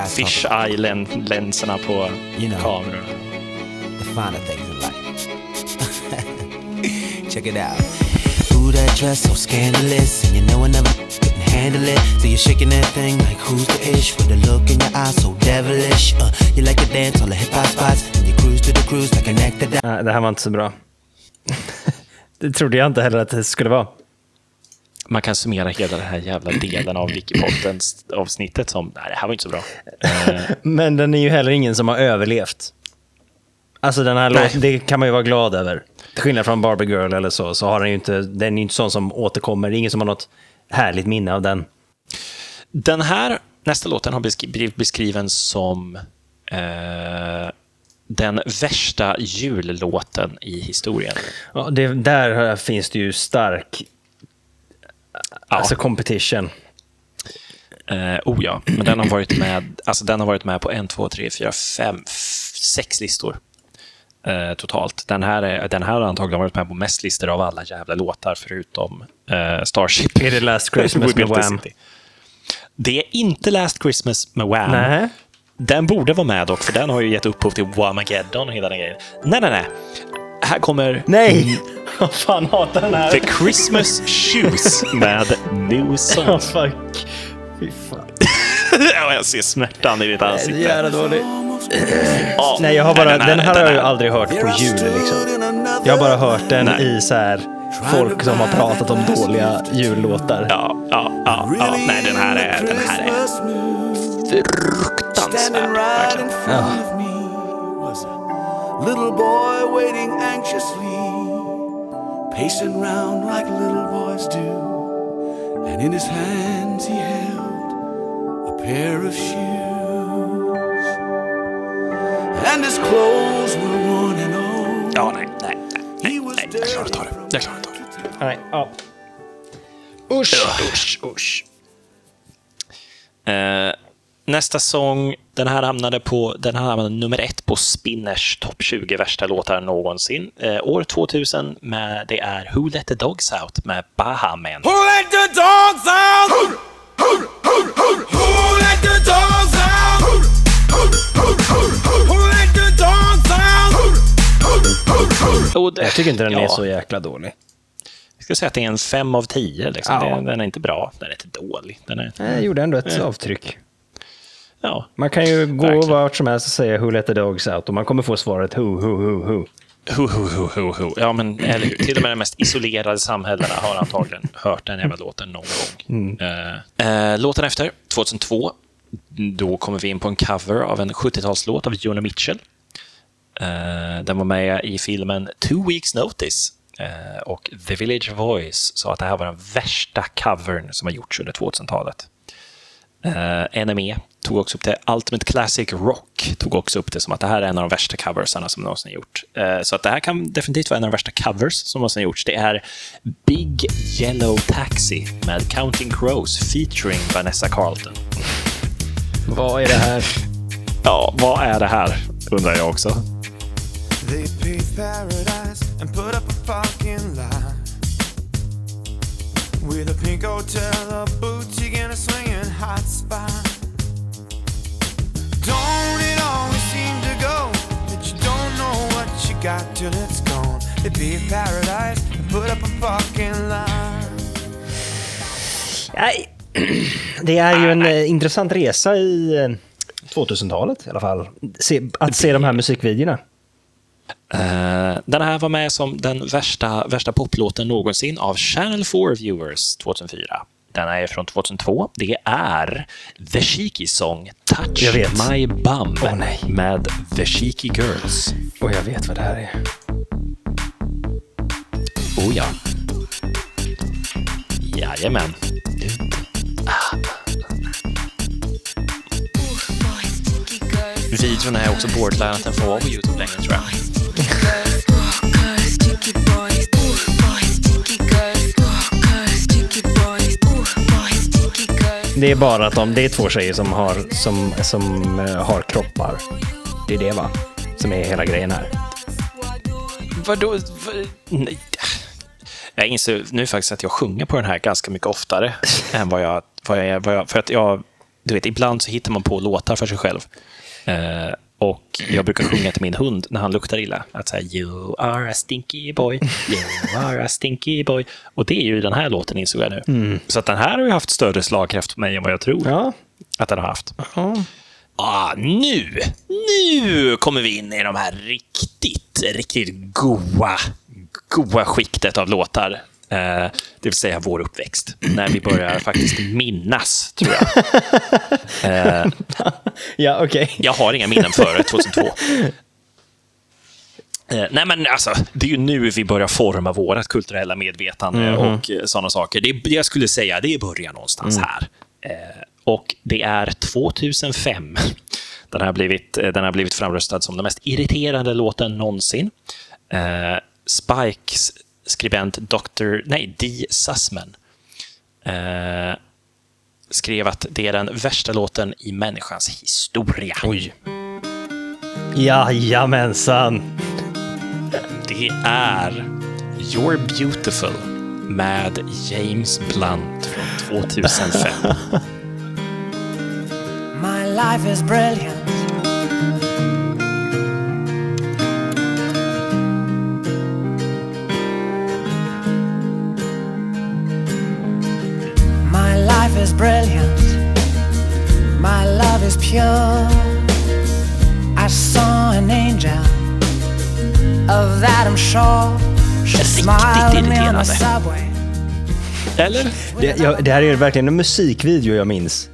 [0.07, 1.93] Fish eye-länserna på
[2.39, 2.61] You know.
[2.61, 3.05] kameran.
[3.99, 5.31] the finer things in life.
[7.31, 8.04] Check it out.
[8.75, 11.99] That dress so scandalous, and you know I never couldn't handle it.
[12.21, 15.15] So you're shaking that thing like who's the ish with a look in your eyes
[15.23, 16.15] so devilish.
[16.21, 18.83] Uh, you like to dance on the hip hop spots, and you cruise to the
[18.89, 19.69] cruise like an actor.
[19.83, 20.73] Nej, det här var inte så bra.
[22.39, 23.87] det trodde jag inte heller att det skulle vara.
[25.09, 29.27] Man kan summera hela den här jävla delen av Wikipoddens avsnittet som, nej det här
[29.27, 29.63] var inte så bra.
[30.63, 32.73] Men den är ju heller ingen som har överlevt.
[33.81, 35.85] Alltså den här låten, det kan man ju vara glad över.
[36.15, 38.63] Till skillnad från Barbie Girl eller så, så har den ju inte, den är ju
[38.63, 39.71] inte sån som återkommer.
[39.71, 40.29] Det är ingen som har något
[40.71, 41.65] härligt minne av den.
[42.71, 45.97] Den här, nästa låten har blivit beskriven som
[46.47, 47.51] eh,
[48.07, 51.15] den värsta jullåten i historien.
[51.55, 53.85] Ja, det, där finns det ju stark
[55.49, 55.57] Ja.
[55.57, 56.51] alltså competition.
[57.87, 60.89] Eh, oh ja, men den har varit med, alltså den har varit med på en,
[60.89, 62.03] två, tre, fyra, fem,
[62.55, 63.37] sex listor
[64.27, 65.05] eh, totalt.
[65.09, 67.95] Den här, är, den här har antagligen varit med på mest listor av alla jävla
[67.95, 70.23] låtar förutom eh, Starship.
[70.23, 71.61] Är det Last Christmas med Wham?
[72.77, 74.71] Det är inte Last Christmas med Wham.
[74.71, 75.09] Nej.
[75.57, 78.69] Den borde vara med dock, för den har ju gett upphov till Whamageddon och hela
[78.69, 78.97] den grejen.
[79.25, 79.65] Nej, nej, nej.
[80.43, 81.61] Här kommer Nej!
[82.01, 83.11] Vad fan hatar den här?
[83.11, 86.41] The Christmas Shoes med New Song.
[86.41, 87.07] fuck.
[87.61, 88.07] Fy fan.
[88.95, 90.61] ja, jag ser smärtan i ditt ansikte.
[90.61, 91.23] jävla dålig.
[92.37, 92.59] Ja.
[92.61, 93.85] Nej, jag har bara, Nej, den här nej, har jag ju nej.
[93.85, 95.67] aldrig hört på jul liksom.
[95.85, 96.97] Jag har bara hört den Nej.
[96.97, 97.41] i så här
[97.93, 100.47] folk som har pratat om dåliga jullåtar.
[100.49, 101.75] Ja, ja, ja, ja.
[101.87, 103.27] Nej, den här är, den här är
[104.29, 105.63] fruktansvärd.
[106.47, 106.65] Verkligen.
[108.87, 110.99] Little boy waiting anxiously,
[112.37, 115.67] pacing round like little boys do.
[115.67, 117.44] And in his hands he held
[118.65, 120.87] pair of shoes.
[122.51, 124.95] And his clothes were worn and old.
[124.95, 125.57] Ja, nej, nej,
[126.03, 126.49] nej, nej, nej.
[126.53, 127.11] Jag klarar att ta det.
[127.31, 128.25] Jag klarar att ta det.
[128.25, 128.69] Nej, ja.
[130.11, 130.35] Usch,
[130.73, 131.45] usch, usch.
[133.33, 133.73] Eh,
[134.27, 138.97] nästa sång, den här hamnade på den här hamnade nummer ett på Spinners topp 20
[138.97, 140.31] värsta låtar någonsin.
[140.37, 144.63] Eh, år 2000, med, det är Who Let The Dogs Out med Bahamen.
[144.63, 146.59] Who let the dogs out?
[155.55, 157.33] Och det- Jag tycker inte den är ja, så jäkla dålig.
[158.17, 159.71] Jag skulle säga att det är en fem av tio.
[159.71, 159.95] Liksom.
[159.95, 160.21] Ja.
[160.21, 161.81] Den, är inte bra, den är inte dålig.
[161.87, 163.59] Den är, Jag gjorde ändå ett avtryck.
[164.61, 164.89] ja.
[164.95, 165.89] Man kan ju gå Verkligen.
[165.91, 168.57] vart som helst och säga Who let the dogs out och man kommer få svaret
[168.59, 169.47] Who, who, who, who.
[169.91, 170.91] Hu, hu, hu, hu, hu.
[170.97, 171.77] Ja, men eller hur.
[171.77, 175.45] Till och med de mest isolerade samhällena har antagligen hört den jävla låten någon
[175.89, 176.19] gång.
[176.79, 178.53] Eh, eh, låten efter, 2002,
[179.37, 182.39] då kommer vi in på en cover av en 70-talslåt av Joni Mitchell.
[183.41, 186.53] Eh, den var med i filmen Two Weeks Notice.
[186.79, 190.93] Eh, och The Village Voice sa att det här var den värsta covern som har
[190.93, 192.09] gjorts under 2000-talet.
[193.07, 194.77] Uh, NME tog också upp det.
[194.87, 197.69] Ultimate Classic Rock tog också upp det som att det här är en av de
[197.69, 199.25] värsta coversarna som någonsin gjort.
[199.37, 202.03] Eh, så att det här kan definitivt vara en av de värsta covers som någonsin
[202.03, 202.25] gjorts.
[202.25, 202.65] Det är
[203.27, 203.67] Big
[204.01, 207.95] Yellow Taxi med Counting Crows featuring Vanessa Carlton.
[209.29, 210.05] Vad är det här?
[210.85, 212.14] Ja, vad är det här?
[212.31, 212.89] Undrar jag också.
[214.09, 217.55] They paved paradise and put up a fucking lie.
[219.63, 223.31] With a pink hotel, a boutique, and a swinging hot spot.
[225.47, 227.51] Don't it always seem to go
[227.89, 230.61] that you don't know what you got till it's gone?
[230.83, 234.05] They paved paradise and put up a fucking lie.
[235.95, 236.29] Nej.
[237.23, 239.49] Det är ju en eh, intressant resa i eh,
[240.05, 241.29] 2000-talet i alla fall.
[241.61, 243.19] Se, att se de här musikvideorna.
[244.35, 249.77] Eh, den här var med som den värsta, värsta poplåten någonsin av Channel 4 Viewers
[249.77, 250.47] 2004.
[250.73, 251.91] Den är från 2002.
[251.95, 252.87] Det är
[253.33, 255.31] The Cheeky Song Touch Jag vet.
[255.31, 256.41] My Bum Åh, nej.
[256.49, 258.35] med The Cheeky Girls.
[258.61, 259.51] Och jag vet vad det här är.
[262.19, 262.45] Oh ja.
[264.77, 265.35] Jajamän.
[271.23, 273.63] Videon är också borderline att den får vara på YouTube längre, tror jag.
[282.17, 285.63] Det är bara att de, det är två tjejer som har, som, som eh, har
[285.63, 286.15] kroppar.
[286.89, 287.31] Det är det va?
[287.77, 288.71] Som är hela grejen här.
[290.27, 290.51] Vadå?
[290.87, 291.59] Vad- Nej.
[292.75, 295.55] Jag inser nu faktiskt att jag sjunger på den här ganska mycket oftare
[295.93, 297.31] än vad jag, vad jag, vad jag...
[297.31, 297.83] För att jag...
[298.23, 300.21] Du vet, ibland så hittar man på låtar för sig själv.
[300.85, 304.05] Eh, och jag brukar sjunga till min hund när han luktar illa.
[304.13, 308.05] Att säga You are a stinky boy, you are a stinky boy.
[308.35, 310.21] Och det är ju den här låten insåg jag nu.
[310.27, 312.63] Så att den här har ju haft större slagkraft på mig än vad jag tror
[312.65, 312.93] Ja.
[313.39, 313.95] att den har haft.
[314.97, 320.57] Ah, nu, nu kommer vi in i de här riktigt, riktigt goa,
[321.29, 322.81] goa skiktet av låtar.
[323.15, 323.51] Eh,
[323.81, 324.97] det vill säga vår uppväxt.
[325.01, 327.65] När vi börjar faktiskt minnas, tror jag.
[329.05, 329.07] Eh,
[329.97, 330.51] Ja, okej.
[330.59, 332.01] jag har inga minnen före 2002.
[334.31, 338.71] Eh, nej men alltså, det är ju nu vi börjar forma vårt kulturella medvetande och
[338.71, 339.41] eh, sådana saker.
[339.41, 341.69] Det, jag skulle säga det börjar någonstans här.
[342.01, 344.77] Eh, och det är 2005.
[345.51, 349.31] Den har blivit, den har blivit framröstad som den mest irriterande låten någonsin.
[350.67, 351.53] Spikes
[351.87, 352.97] skribent Dr.
[353.05, 353.67] Nej, D.
[353.71, 354.37] Sussman
[355.23, 355.95] eh,
[356.91, 360.37] skrev att det är den värsta låten i människans historia.
[360.43, 360.75] Oj.
[362.17, 363.79] Jajamensan.
[365.09, 366.05] Det är
[366.59, 367.75] You're Beautiful
[368.29, 368.79] med
[369.11, 371.53] James Blunt från 2005.
[374.03, 375.64] My life is brilliant.
[386.35, 387.21] Life is brilliant.
[388.61, 390.09] My love is pure.
[391.57, 392.99] I saw an angel.
[394.51, 395.79] Of that I'm sure.
[396.27, 398.31] She smiled at me on the subway.
[399.39, 399.65] Eller?
[400.01, 402.49] Det, jag, det här är verkligen en musikvideo jag minns.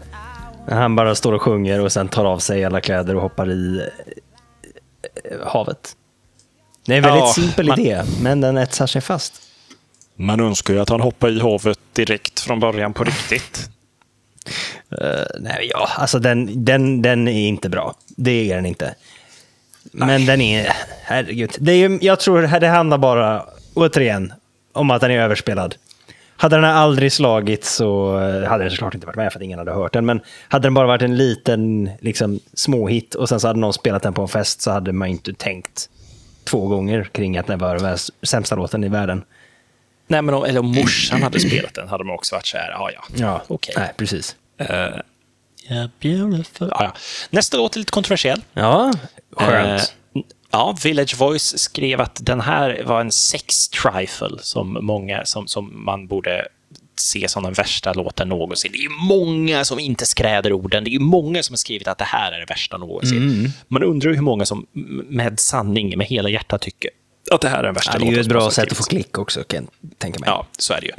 [0.69, 3.51] När han bara står och sjunger och sen tar av sig alla kläder och hoppar
[3.51, 3.81] i
[5.25, 5.93] eh, havet.
[6.87, 9.33] Det är en väldigt Ja, simpel man- idé, men den etsar sig fast.
[10.21, 13.71] Man önskar ju att han hoppar i havet direkt från början på riktigt.
[14.91, 17.95] Eh, nej, ja, alltså den, den, den är inte bra.
[18.07, 18.95] Det är den inte.
[19.83, 21.51] Men den är, herregud.
[21.59, 23.45] Det är, jag tror det handlar bara,
[23.75, 24.33] återigen,
[24.73, 25.75] om att den är överspelad.
[26.37, 29.59] Hade den aldrig slagit så eh, hade den såklart inte varit med för att ingen
[29.59, 30.07] hade hört den.
[30.07, 34.03] Men hade den bara varit en liten liksom, småhit och sen så hade någon spelat
[34.03, 35.89] den på en fest så hade man inte tänkt
[36.45, 39.23] två gånger kring att den var den sämsta låten i världen.
[40.11, 42.71] Nej, men om, eller om morsan hade spelat den hade man också varit så här,
[42.71, 43.03] ja ja.
[43.17, 43.75] Ja, Okej.
[43.77, 44.37] nej, precis.
[45.71, 46.69] Yeah, beautiful.
[46.71, 46.95] Ja, ja.
[47.31, 48.43] Nästa låt är lite kontroversiell.
[48.53, 48.93] Ja,
[49.37, 49.95] skönt.
[50.15, 55.47] Eh, ja, Village Voice skrev att den här var en sex trifle som, många, som,
[55.49, 56.49] som man borde
[56.97, 58.73] se som den värsta låten någonsin.
[58.73, 60.85] Det är ju många som inte skräder orden.
[60.85, 63.53] Det är ju många som har skrivit att det här är det värsta någonsin.
[63.69, 64.67] Man undrar hur många som
[65.09, 66.91] med sanning, med hela hjärtat tycker
[67.31, 68.79] att det här är den värsta Ja, det är låten ju ett bra sätt att
[68.79, 70.29] få klick också, kan jag tänka mig.
[70.29, 70.93] Ja, så är det ju.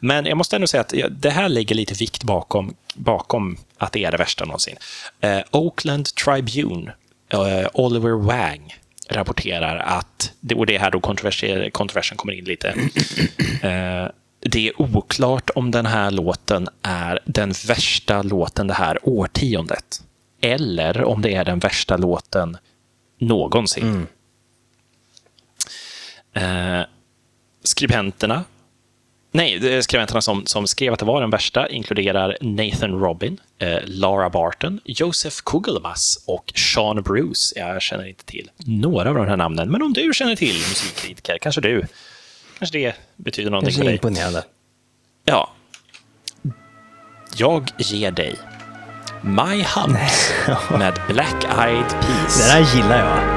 [0.00, 4.04] Men jag måste ändå säga att det här lägger lite vikt bakom, bakom att det
[4.04, 4.76] är det värsta någonsin.
[5.20, 6.92] Eh, Oakland Tribune,
[7.28, 8.76] eh, Oliver Wang,
[9.08, 11.00] rapporterar att, och det är här då
[11.70, 12.68] kontroversen kommer in lite,
[13.62, 14.08] eh,
[14.40, 20.02] det är oklart om den här låten är den värsta låten det här årtiondet.
[20.40, 22.56] Eller om det är den värsta låten
[23.20, 24.06] någonsin.
[26.36, 26.80] Eh,
[27.64, 28.44] skribenterna
[29.36, 34.30] Nej, skribenterna som, som skrev att det var den värsta inkluderar Nathan Robin, eh, Lara
[34.30, 37.52] Barton, Joseph Kugelmas och Sean Bruce.
[37.56, 41.38] Jag känner inte till några av de här namnen, men om du känner till musikkritiker,
[41.38, 41.86] kanske du.
[42.58, 43.94] Kanske det betyder någonting Kanske för dig.
[43.94, 44.44] imponerande.
[45.24, 45.50] Ja.
[47.36, 48.34] Jag ger dig
[49.22, 50.32] My Humps
[50.70, 52.38] med Black Eyed Peas.
[52.38, 53.35] Det där gillar jag.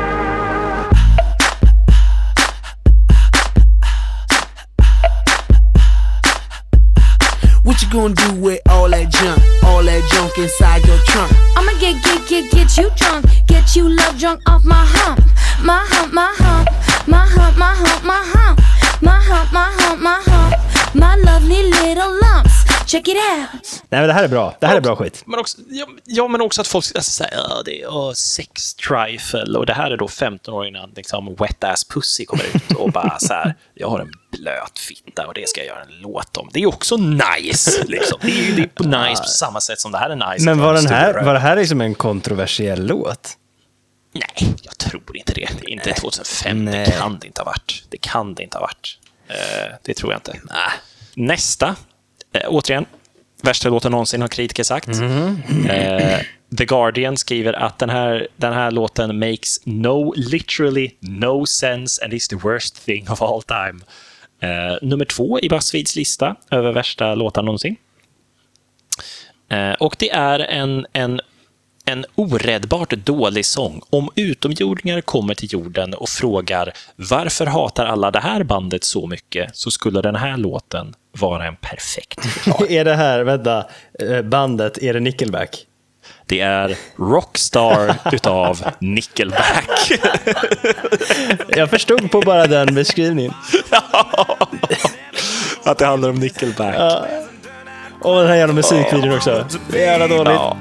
[7.79, 9.41] What you gonna do with all that junk?
[9.63, 11.31] All that junk inside your trunk?
[11.55, 13.25] I'ma get, get, get, get you drunk.
[13.47, 15.23] Get you love drunk off my hump.
[15.63, 16.67] My hump, my hump.
[17.07, 18.59] My hump, my hump, my hump.
[19.01, 20.93] My hump, my hump, my hump.
[20.93, 22.58] My lovely little lumps.
[22.89, 23.83] Check it out.
[23.89, 24.55] Nej, men det här är bra.
[24.59, 25.23] Det här är bra skit.
[25.25, 29.57] Men också, ja, ja, men också att folk alltså, säger ja, det är sex trifle
[29.57, 32.91] och det här är då 15 år innan liksom, Wet Ass Pussy kommer ut och
[32.91, 36.37] bara så här, jag har en blöt fitta och det ska jag göra en låt
[36.37, 36.49] om.
[36.53, 38.19] Det är också nice, liksom.
[38.21, 40.45] Det är ju det är nice på samma sätt som det här är nice.
[40.45, 43.37] Men var, den en här, var det här liksom en kontroversiell låt?
[44.13, 45.49] Nej, jag tror inte det.
[45.61, 46.65] Inte 2005.
[46.65, 46.85] Nej.
[46.85, 47.83] Det kan det inte ha varit.
[47.89, 48.99] Det kan det inte ha varit.
[49.27, 50.39] Eh, det tror jag inte.
[51.15, 51.75] Nästa.
[52.33, 52.85] Eh, återigen,
[53.43, 54.87] värsta låten någonsin har kritiker sagt.
[55.69, 56.19] Eh,
[56.57, 62.13] The Guardian skriver att den här, den här låten makes no, literally no sense and
[62.13, 63.79] is the worst thing of all time.
[64.41, 67.75] Eh, nummer två i Buzzfeeds lista över värsta låtar någonsin.
[69.49, 71.21] Eh, och det är en, en,
[71.89, 73.81] en oräddbart dålig sång.
[73.89, 79.57] Om utomjordingar kommer till jorden och frågar varför hatar alla det här bandet så mycket,
[79.57, 82.73] så skulle den här låten vara en perfekt förklaring.
[82.77, 83.65] är det här, vänta,
[83.99, 85.65] eh, bandet, är det Nickelback?
[86.25, 89.91] Det är Rockstar utav Nickelback.
[91.47, 93.33] Jag förstod på bara den beskrivningen.
[95.63, 96.75] Att det handlar om Nickelback.
[96.77, 97.05] Ja.
[98.01, 99.45] Och den här jävla musikvideon också.
[99.71, 100.33] Det är jävla dåligt.
[100.33, 100.57] Ja.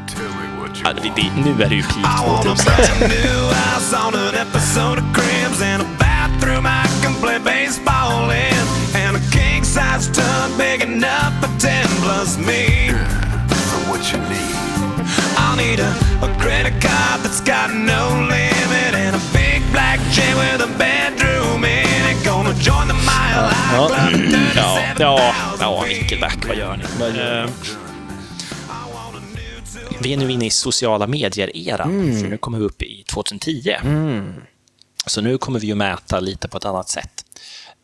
[0.89, 2.73] Ja, det, det, nu är det ju peak 2000.
[3.53, 8.65] house on an episode of Cribs and a bathroom I can play baseball in
[8.95, 12.89] and a king size tub big enough for ten plus me.
[13.69, 14.57] So what you need?
[15.37, 18.03] I'll need a, a credit card that's got no
[18.35, 22.25] limit and a big black chain with a bedroom in it.
[22.25, 24.55] Gonna join the Mile High Club.
[24.57, 26.85] Ja, ja, ja, Nickelback, vad gör ni?
[27.21, 27.51] Eh,
[30.03, 33.75] vi är nu inne i sociala medier-eran, för nu kommer vi upp i 2010.
[35.07, 37.25] Så nu kommer vi ju mäta lite på ett annat sätt.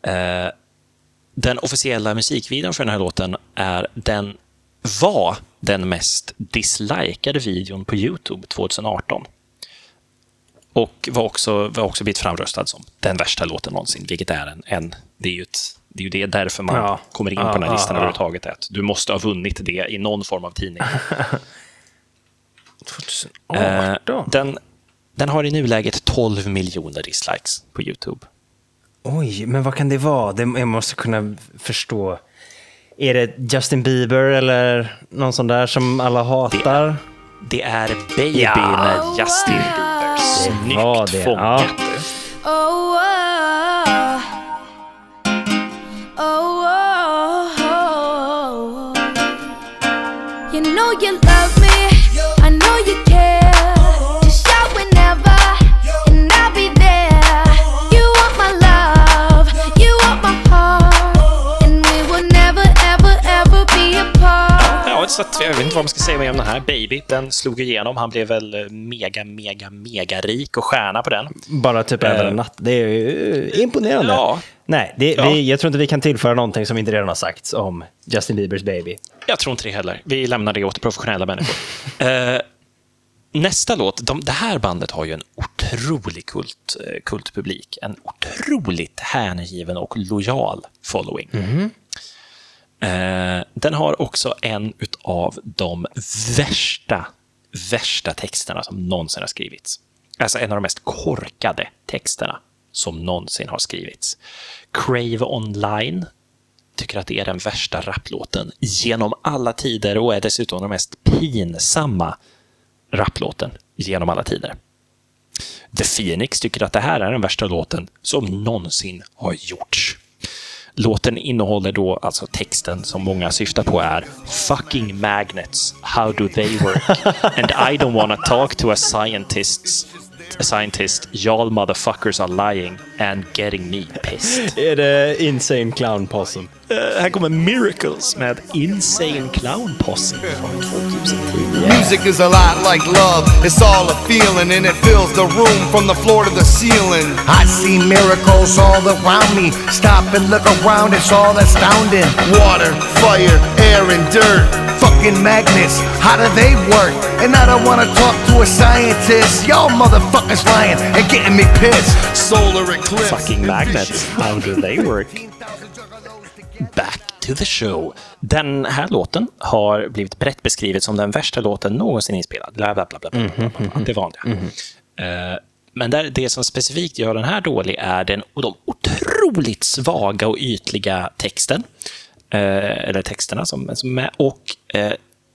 [0.01, 0.47] Eh,
[1.35, 4.37] den officiella musikvideon för den här låten är den,
[5.01, 9.23] var den mest dislikade videon på YouTube 2018.
[10.73, 14.63] Och var också, var också blivit framröstad som den värsta låten någonsin, vilket är en,
[14.65, 15.57] en det är ju ett,
[15.87, 16.99] det är ju det därför man Ja.
[17.11, 18.01] kommer in Ja, på den här ja, listan ja.
[18.01, 18.45] överhuvudtaget.
[18.45, 20.83] är Att du måste ha vunnit det i någon form av tidning.
[23.53, 24.29] Eh, 2018?
[24.31, 24.57] den,
[25.15, 28.25] den har i nuläget 12 miljoner dislikes på YouTube.
[29.03, 30.33] Oj, men vad kan det vara?
[30.33, 32.19] Det, jag måste kunna förstå.
[32.97, 36.95] Är det Justin Bieber eller någon sån där som alla hatar?
[37.49, 38.55] Det är Baby Ja.
[38.57, 40.17] med Justin Bieber.
[40.17, 41.23] Snyggt var det, ja.
[41.23, 41.79] fångat.
[41.79, 41.84] Oh,
[65.15, 66.59] så att, jag vet inte vad man ska säga mer om den här.
[66.59, 67.97] Baby, den slog igenom.
[67.97, 71.27] Han blev väl eh, mega, mega, mega rik och stjärna på den.
[71.47, 72.11] Bara typ Eh.
[72.11, 72.53] över en natt.
[72.57, 74.13] Det är ju imponerande.
[74.13, 74.39] Ja.
[74.65, 75.29] Nej, det, Ja.
[75.29, 78.35] vi, jag tror inte vi kan tillföra någonting som inte redan har sagts om Justin
[78.35, 78.95] Biebers baby.
[79.27, 80.01] Jag tror inte det heller.
[80.05, 81.55] Vi lämnar det åt professionella människor.
[82.07, 82.39] eh,
[83.33, 87.77] nästa låt, de, det här bandet har ju en otrolig kult, eh, kultpublik.
[87.81, 91.29] En otroligt hängiven och lojal following.
[92.79, 95.85] Eh, den har också en av de
[96.37, 97.07] värsta,
[97.71, 99.79] värsta texterna som någonsin har skrivits.
[100.19, 102.39] Alltså en av de mest korkade texterna
[102.71, 104.17] som någonsin har skrivits.
[104.71, 106.05] Crave Online
[106.75, 111.03] tycker att det är den värsta rapplåten genom alla tider och är dessutom den mest
[111.03, 112.17] pinsamma
[112.91, 114.55] rapplåten genom alla tider.
[115.77, 119.97] The Phoenix tycker att det här är den värsta låten som någonsin har gjorts.
[120.77, 126.57] Låten innehåller då alltså texten som många syftar på är Fucking magnets, how do they
[126.57, 126.89] work?
[127.23, 129.87] And I don't wanna talk to a scientist,
[130.39, 134.57] scientist, y'all motherfuckers are lying and getting me pissed.
[134.57, 136.49] Är det Insane Clown Possum?
[136.69, 141.15] Eh, här kommer Miracles med Insane Clown Posse från 2010.
[141.67, 143.27] Music is a lot like love.
[143.43, 147.07] It's all a feeling and it fills the room from the floor to the ceiling.
[147.27, 149.51] I see miracles all around me.
[149.71, 152.09] Stop and look around, it's all astounding.
[152.39, 152.71] Water,
[153.01, 154.64] fire, air, and dirt.
[155.05, 156.93] Fucking magnets, how do they work?
[157.21, 159.47] And I don't wanna talk to a scientist.
[159.47, 162.15] Y'all motherfuckers lying and getting me pissed.
[162.29, 163.09] Solar eclipse.
[163.09, 165.07] Fucking magnets, how do they work?
[166.75, 167.93] Back to the show.
[168.19, 172.53] Den här låten har blivit brett beskrivet som den värsta låten någonsin inspelad.
[172.53, 173.81] Bla, bla, bla, bla, bla, bla, bla.
[173.85, 174.21] Det vanliga.
[174.99, 175.37] Eh,
[175.73, 180.27] Men där, det som specifikt gör den här dålig är den, och de otroligt svaga
[180.27, 181.63] och ytliga texten.
[182.29, 184.93] Eh, eller texterna som, som är, och eh,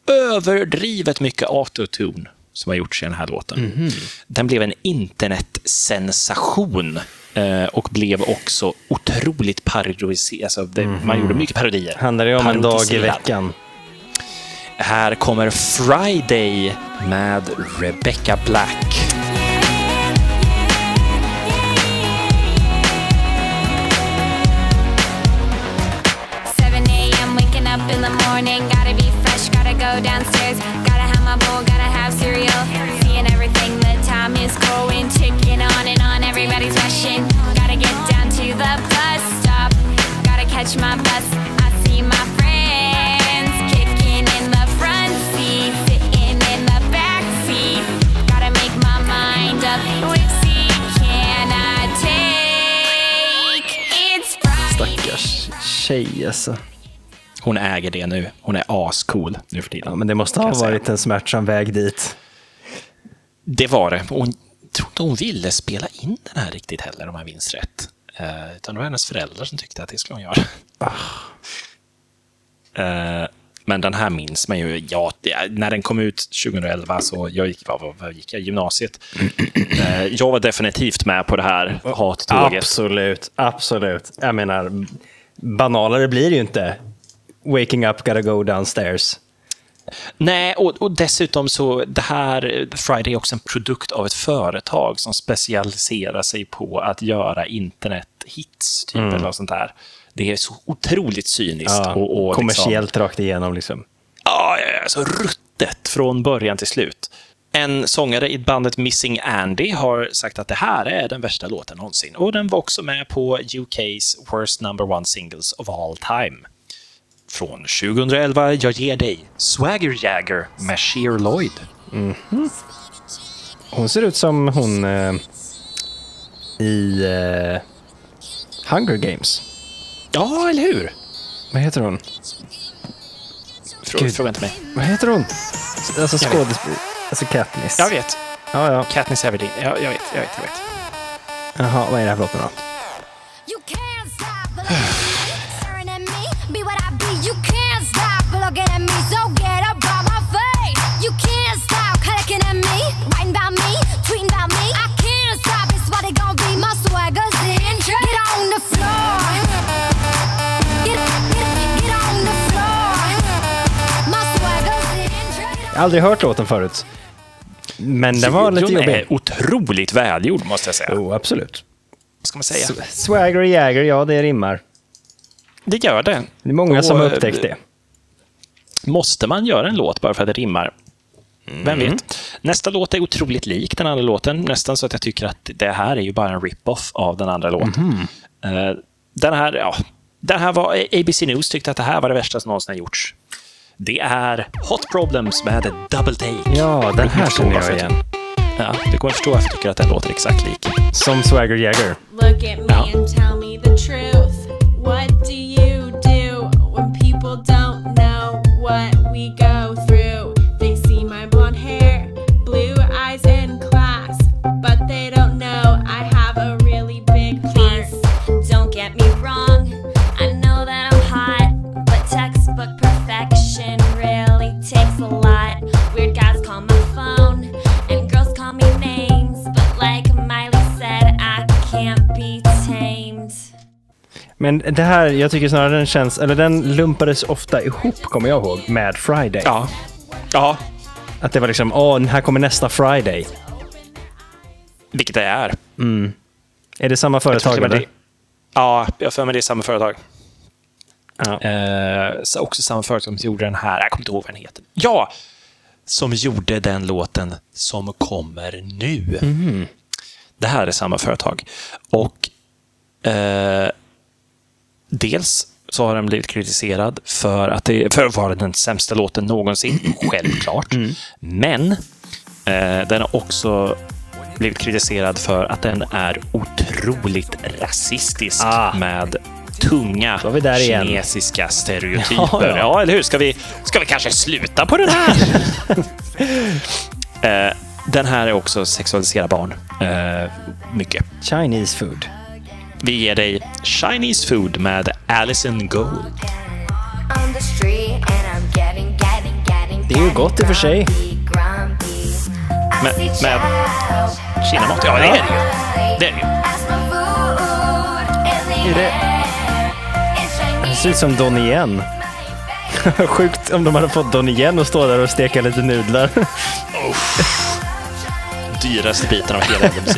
[0.08, 3.90] överdrivet mycket autotune som har gjorts i den här låten.
[4.26, 6.98] Den blev en internetsensation
[7.34, 10.44] eh, och blev också otroligt parodiserad.
[10.44, 11.96] Alltså, det, Man gjorde mycket parodier.
[11.98, 13.52] Handlar det om en dag i veckan?
[14.76, 16.76] Här kommer Friday
[17.08, 17.42] med
[17.80, 19.09] Rebecca Black.
[55.90, 56.56] Tjej alltså.
[57.40, 58.30] Hon äger det nu.
[58.40, 59.90] Hon är ascool nu för tiden.
[59.90, 62.16] Ja, men det måste ha varit en smärtsam väg dit.
[63.44, 64.06] Det var det.
[64.08, 64.32] Hon
[64.72, 67.88] tror inte hon ville spela in den här riktigt heller, om jag minns rätt.
[68.16, 70.42] Eh, utan det var hennes föräldrar som tyckte att det skulle hon göra.
[72.74, 73.28] Eh,
[73.64, 74.84] men den här minns man ju.
[74.88, 78.42] Ja, det, när den kom ut 2011 så jag gick, vad, vad gick jag?
[78.42, 79.00] Gymnasiet.
[79.80, 82.58] Eh, jag var definitivt med på det här hattåget.
[82.58, 84.10] Absolut, absolut.
[84.20, 84.86] Jag menar,
[85.42, 86.76] banalare blir det ju inte.
[87.44, 89.18] Waking up, gotta go downstairs.
[90.16, 95.00] Nej, och, och dessutom så det här Friday är också en produkt av ett företag
[95.00, 99.08] som specialiserar sig på att göra internethits, typ, Mm.
[99.08, 99.74] eller något sånt där.
[100.14, 101.80] Det är så otroligt cyniskt.
[101.84, 103.84] Ja, och, och kommersiellt rakt igenom liksom.
[104.24, 107.10] Ja, ja, ja, så ruttet från början till slut.
[107.52, 111.76] En sångare i bandet Missing Andy har sagt att det här är den värsta låten
[111.76, 112.16] någonsin.
[112.16, 116.38] Och den var också med på UK's Worst Number One Singles of All Time.
[117.30, 121.52] Från 2011, jag ger dig Swagger Jagger med Sheer Lloyd.
[121.92, 122.50] Mhm.
[123.70, 125.12] Hon ser ut som hon eh,
[126.58, 127.60] i eh,
[128.70, 129.42] Hunger Games.
[130.12, 130.92] Ja, eller hur?
[131.52, 131.98] Vad heter hon?
[133.82, 134.14] Fråga, Gud.
[134.14, 134.52] fråga inte mig.
[134.76, 135.24] Vad heter hon?
[135.98, 136.89] Alltså skådespelare.
[137.10, 137.78] Alltså Katniss.
[137.78, 138.18] Jag vet.
[138.52, 138.84] Ja, ja.
[138.84, 139.50] Katniss Everdeen.
[139.62, 140.52] Ja, jag vet, jag vet, jag vet.
[141.56, 142.48] Jaha, vad är det här för låt nu då?
[165.80, 166.86] Aldrig hört låten förut.
[167.78, 168.94] Men den var lite Videon jobbig.
[169.00, 170.90] är otroligt välgjord, måste jag säga.
[170.94, 171.64] Jo, absolut.
[172.20, 172.66] Vad ska man säga?
[172.82, 174.60] S- Swagger och Jäger, ja det rimmar.
[175.64, 176.22] Det gör det.
[176.42, 177.56] Det är många som har eh, upptäckt det.
[178.86, 180.74] Måste man göra en låt bara för att det rimmar?
[181.64, 181.90] Vem Mm.
[181.92, 182.18] vet?
[182.40, 184.40] Nästa låt är otroligt lik den andra låten.
[184.40, 187.28] Nästan så att jag tycker att det här är ju bara en rip-off av den
[187.28, 187.72] andra låten.
[188.42, 188.56] Mhm.
[188.56, 188.74] Eh,
[189.14, 189.74] Den här, ja,
[190.20, 192.78] den här var, ABC News tyckte att det här var det värsta som någonsin har
[192.78, 193.14] gjorts.
[193.82, 196.58] Det är Hot Problems med Double Take.
[196.58, 197.92] Ja, den här känner jag igen.
[198.58, 200.66] Ja, du kommer förstå varför jag tycker att den låter exakt lik.
[200.92, 201.94] Som Swagger Jäger.
[202.12, 204.36] Look at me and tell me the truth.
[204.78, 209.59] What do you do when people don't know what we go
[234.42, 238.44] Men det här, jag tycker snarare den känns, eller den lumpades ofta ihop, kommer jag
[238.44, 239.42] ihåg, med Friday.
[239.44, 239.68] Ja.
[240.32, 240.56] Ja.
[241.20, 243.26] Att det var liksom, åh, här kommer nästa Friday.
[244.92, 245.54] Vilket det är.
[245.78, 246.12] Mm.
[246.78, 247.68] Är det samma Jag företag eller?
[247.68, 247.84] det-
[248.54, 249.94] Ja, jag för mig det är samma företag.
[251.16, 251.40] Ja.
[251.40, 254.42] Eh, så också samma företag som gjorde den här, jag kommer inte ihåg vad den
[254.42, 254.64] heter.
[254.74, 255.12] Ja!
[255.84, 259.18] Som gjorde den låten som kommer nu.
[259.22, 259.66] Mhm.
[260.38, 261.44] Det här är samma företag.
[261.90, 262.30] Och
[263.10, 263.70] eh,
[264.90, 269.24] dels så har den blivit kritiserad för att, det, för att vara den sämsta låten
[269.24, 270.72] någonsin, självklart.
[270.72, 270.94] Mm.
[271.20, 271.72] Men
[272.44, 273.76] eh, den har också
[274.38, 278.44] blivit kritiserad för att den är otroligt rasistisk
[278.74, 279.16] med
[279.60, 280.86] tunga vi där igen.
[280.86, 282.16] kinesiska stereotyper.
[282.16, 282.82] Ja, Ja, ja.
[282.82, 283.02] eller hur?
[283.02, 285.16] Ska vi, ska vi kanske sluta på den här?
[287.48, 287.54] eh,
[287.86, 289.54] den här är också sexualisera barn.
[289.80, 290.30] Eh,
[290.74, 291.04] mycket.
[291.22, 292.06] Chinese food.
[292.82, 296.04] Vi ger dig Chinese food med Alison Gold.
[299.88, 300.86] Det är ju gott i och för sig.
[302.82, 303.40] Med, med
[304.50, 304.80] kinamat?
[304.84, 305.24] Ja, det är det ju.
[305.98, 306.20] Det är det
[308.64, 308.70] ju.
[308.70, 308.92] Är det...
[310.68, 311.82] Det ser ut som Don igen.
[313.06, 316.10] Sjukt om de hade fått Don igen och stå där och steka lite nudlar.
[318.62, 319.92] Dyraste biten av hela jävla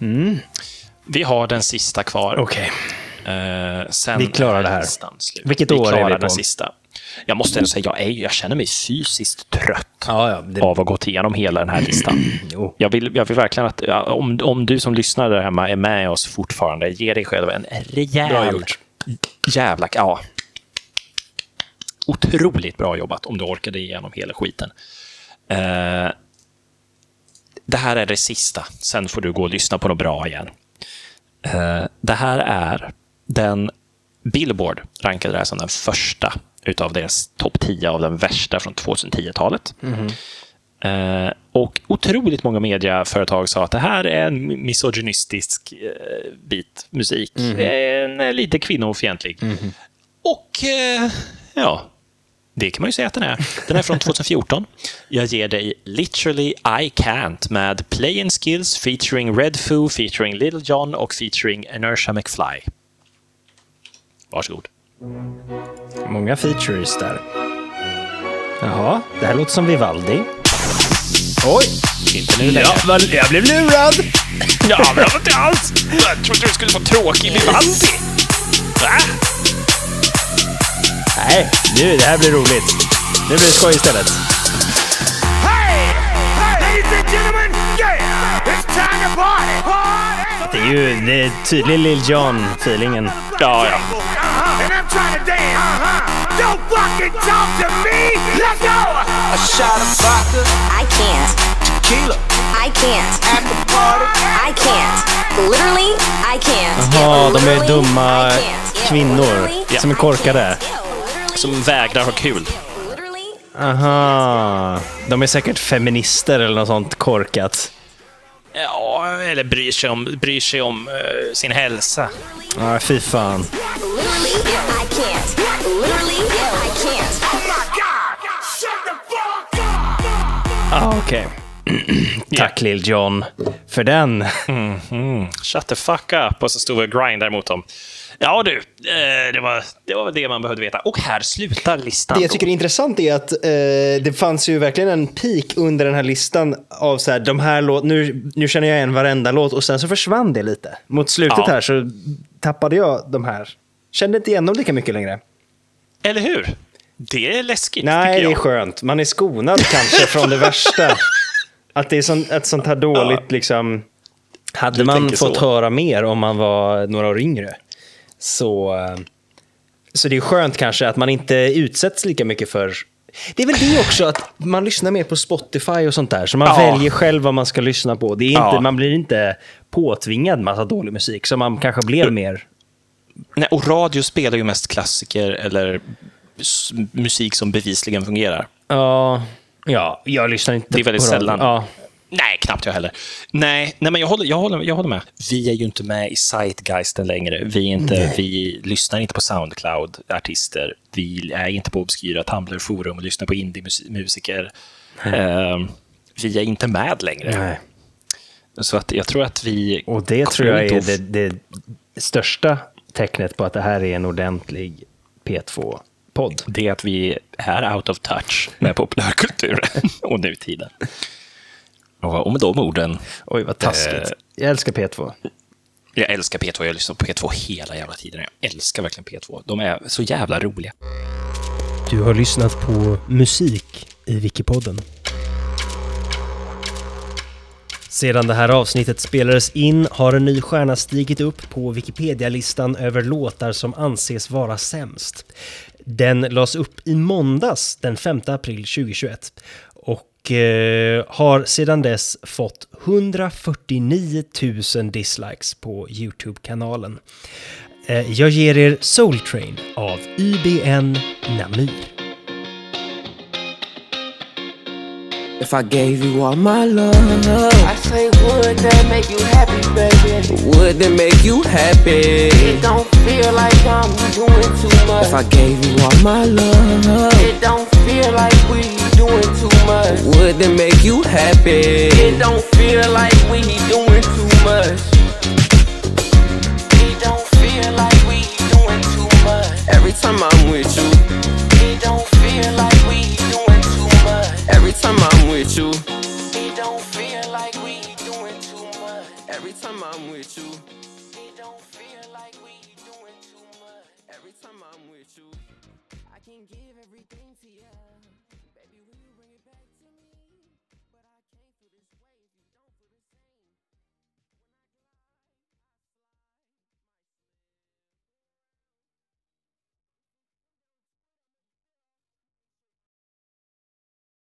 [0.00, 0.40] musikvideon.
[1.06, 2.36] Vi har den sista kvar.
[2.38, 2.70] Okej.
[3.24, 4.82] Eh, sen Vi klarar det här.
[4.82, 5.42] slut.
[5.44, 6.18] Vilket vi år är klarar vi på?
[6.18, 6.72] den sista.
[7.26, 10.80] Jag måste ändå säga, jag, är, jag känner mig fysiskt trött Ja, ja, det, av
[10.80, 12.24] att gått igenom hela den här listan.
[12.52, 12.74] jo.
[12.78, 15.76] Jag vill, jag vill verkligen att, ja, om, om du som lyssnar där hemma är
[15.76, 18.78] med oss fortfarande, ge dig själv en rejäl Bra gjort.
[19.54, 19.88] jävla...
[19.92, 20.20] Ja.
[22.06, 24.70] Otroligt bra jobbat om du orkade igenom hela skiten.
[25.48, 26.08] Eh,
[27.70, 30.48] det här är det sista, sen får du gå och lyssna på något bra igen.
[31.42, 32.90] Eh, det här är
[33.26, 33.70] den
[34.22, 36.32] Billboard rankade det här som den första
[36.64, 39.74] utav deras topp 10 av den värsta från 2010-talet.
[40.84, 47.32] Eh, och otroligt många mediaföretag sa att det här är en misogynistisk eh, bit musik.
[47.58, 49.38] En eh, lite kvinnofientlig.
[50.22, 51.10] Och eh,
[51.54, 51.90] ja,
[52.60, 53.46] det kan man ju säga att den är.
[53.68, 54.66] Den är från 2014.
[55.08, 60.60] Jag ger dig Literally I Can't med Play and Skills featuring Red Foo, featuring Little
[60.64, 62.60] John och featuring Inertia McFly.
[64.32, 64.68] Varsågod.
[66.08, 67.20] Många features där.
[68.62, 70.22] Jaha, det här låter som Vivaldi.
[71.46, 71.66] Oj!
[72.14, 72.68] Inte nu längre.
[72.86, 73.94] Ja, jag blev lurad!
[74.68, 75.72] Ja, men det var inte alls!
[75.92, 77.86] Jag trodde du skulle vara tråkig Vivaldi.
[78.80, 79.29] Va?
[81.16, 82.64] Nej, nu, det här blir roligt.
[83.28, 84.06] Nu blir det skoj istället.
[90.52, 93.10] Det är ju det är tydlig Lil Jon-feelingen.
[93.40, 93.72] Ja, ja.
[93.72, 94.10] Uh-huh.
[100.80, 101.50] I can't.
[101.90, 102.14] tequila,
[102.54, 103.12] I can't.
[103.34, 104.06] at the party.
[104.46, 105.50] I can't.
[105.50, 105.90] Literally,
[106.24, 106.94] I can't.
[106.94, 108.30] Jaha, de är dumma
[108.88, 110.56] kvinnor som är korkade.
[111.44, 112.46] Yeah, Som vägrar ha kul.
[113.58, 114.80] Aha.
[115.08, 117.72] De är säkert feminister eller något sånt korkat.
[118.52, 120.94] Ja, eller bryr sig om, bryr sig om eh,
[121.34, 122.08] sin hälsa.
[122.58, 123.44] Ja, fy fan.
[130.72, 131.26] Ah, Okej.
[132.36, 133.24] Tack Lil Jon
[133.68, 134.24] för den.
[134.48, 135.26] Mm.
[135.42, 136.42] Shut the fuck up.
[136.42, 137.62] Och så stod vi och grindade mot dem.
[138.22, 140.78] Ja du, eh, det var, det var väl det man behövde veta.
[140.78, 142.18] Och här slutar listan.
[142.18, 145.84] Det jag tycker är intressant är att eh, det fanns ju verkligen en peak under
[145.84, 149.32] den här listan av så här, de här låt, nu, nu känner jag igen varenda
[149.32, 150.78] låt och sen så försvann det lite.
[150.86, 151.46] Mot slutet Ja.
[151.48, 151.90] här så
[152.40, 153.48] tappade jag de här.
[153.92, 155.18] Kände inte igen dem lika mycket längre.
[156.02, 156.46] Eller hur?
[156.96, 158.82] Det är läskigt, Nej, det är skönt.
[158.82, 160.96] Man är skonad kanske från det värsta.
[161.72, 163.82] Att det är sånt, ett sånt här dåligt liksom.
[164.52, 165.40] Hade Du man fått så.
[165.40, 167.54] höra mer om man var några år yngre.
[168.20, 168.76] Så,
[169.94, 172.72] så det är skönt kanske att man inte utsätts lika mycket för...
[173.34, 176.26] Det är väl det också, att man lyssnar mer på Spotify och sånt där.
[176.26, 176.72] Så man Ja.
[176.72, 178.14] väljer själv vad man ska lyssna på.
[178.14, 178.60] Det är inte, Ja.
[178.60, 179.36] Man blir inte
[179.70, 182.46] påtvingad massa dålig musik, som man kanske blev mer.
[183.36, 185.80] Nej, och radio spelar ju mest klassiker eller
[186.92, 188.48] musik som bevisligen fungerar.
[188.68, 189.22] Ja,
[189.66, 191.38] ja jag lyssnar inte Det är väldigt på sällan.
[191.40, 191.64] Ja.
[192.10, 192.92] Nej, knappt jag heller.
[193.32, 195.00] Nej, nej men jag håller, jag, håller, jag håller med.
[195.30, 197.44] Vi är ju inte med i Zeitgeisten längre.
[197.44, 200.74] Vi, är inte, vi lyssnar inte på Soundcloud-artister.
[200.94, 204.50] Vi är inte på obskyra Tumblr-forum och lyssnar på indie-musiker.
[205.04, 205.58] Eh,
[206.22, 207.38] vi är inte med längre.
[207.38, 207.60] Nej.
[208.60, 209.82] Så att jag tror att vi...
[209.86, 211.36] Och det tror jag är det, det
[211.96, 212.58] största
[212.92, 214.84] tecknet på att det här är en ordentlig
[215.24, 216.42] P2-podd.
[216.46, 220.68] Det är att vi är out of touch med populärkulturen och nutiden.
[222.02, 222.98] Och och med de orden...
[223.26, 223.94] Oj, vad taskigt.
[223.94, 225.12] Eh, Jag älskar P2.
[225.94, 228.20] Jag älskar P2, jag lyssnar på P2 hela jävla tiden.
[228.40, 229.42] Jag älskar verkligen P2.
[229.46, 230.72] De är så jävla roliga.
[231.90, 234.80] Du har lyssnat på musik i Wikipodden.
[237.88, 243.02] Sedan det här avsnittet spelades in har en ny stjärna stigit upp på Wikipedia-listan över
[243.02, 245.24] låtar som anses vara sämst.
[245.84, 249.69] Den lades upp i måndags den 5 april 2021 och eh,
[250.30, 254.24] Eh, har sedan dess fått 149
[254.76, 256.98] 000 dislikes på YouTube-kanalen.
[257.86, 260.96] Eh, jag ger er Soul Train av YBN
[261.38, 261.99] Namir.
[265.40, 270.28] If I gave you all my love, I say would that make you happy, baby?
[270.52, 272.28] Would that make you happy?
[272.28, 275.06] It don't feel like I'm doing too much.
[275.08, 280.04] If I gave you all my love, it don't feel like we doing too much.
[280.12, 281.88] Would that make you happy?
[281.88, 283.40] It don't feel like we
[283.72, 284.76] doing too much.
[286.84, 289.56] It don't feel like we doing too much.
[289.72, 291.09] Every time I'm with you,
[294.82, 299.06] time I'm with you, it don't feel like we doing too much.
[299.28, 300.69] Every time I'm with you.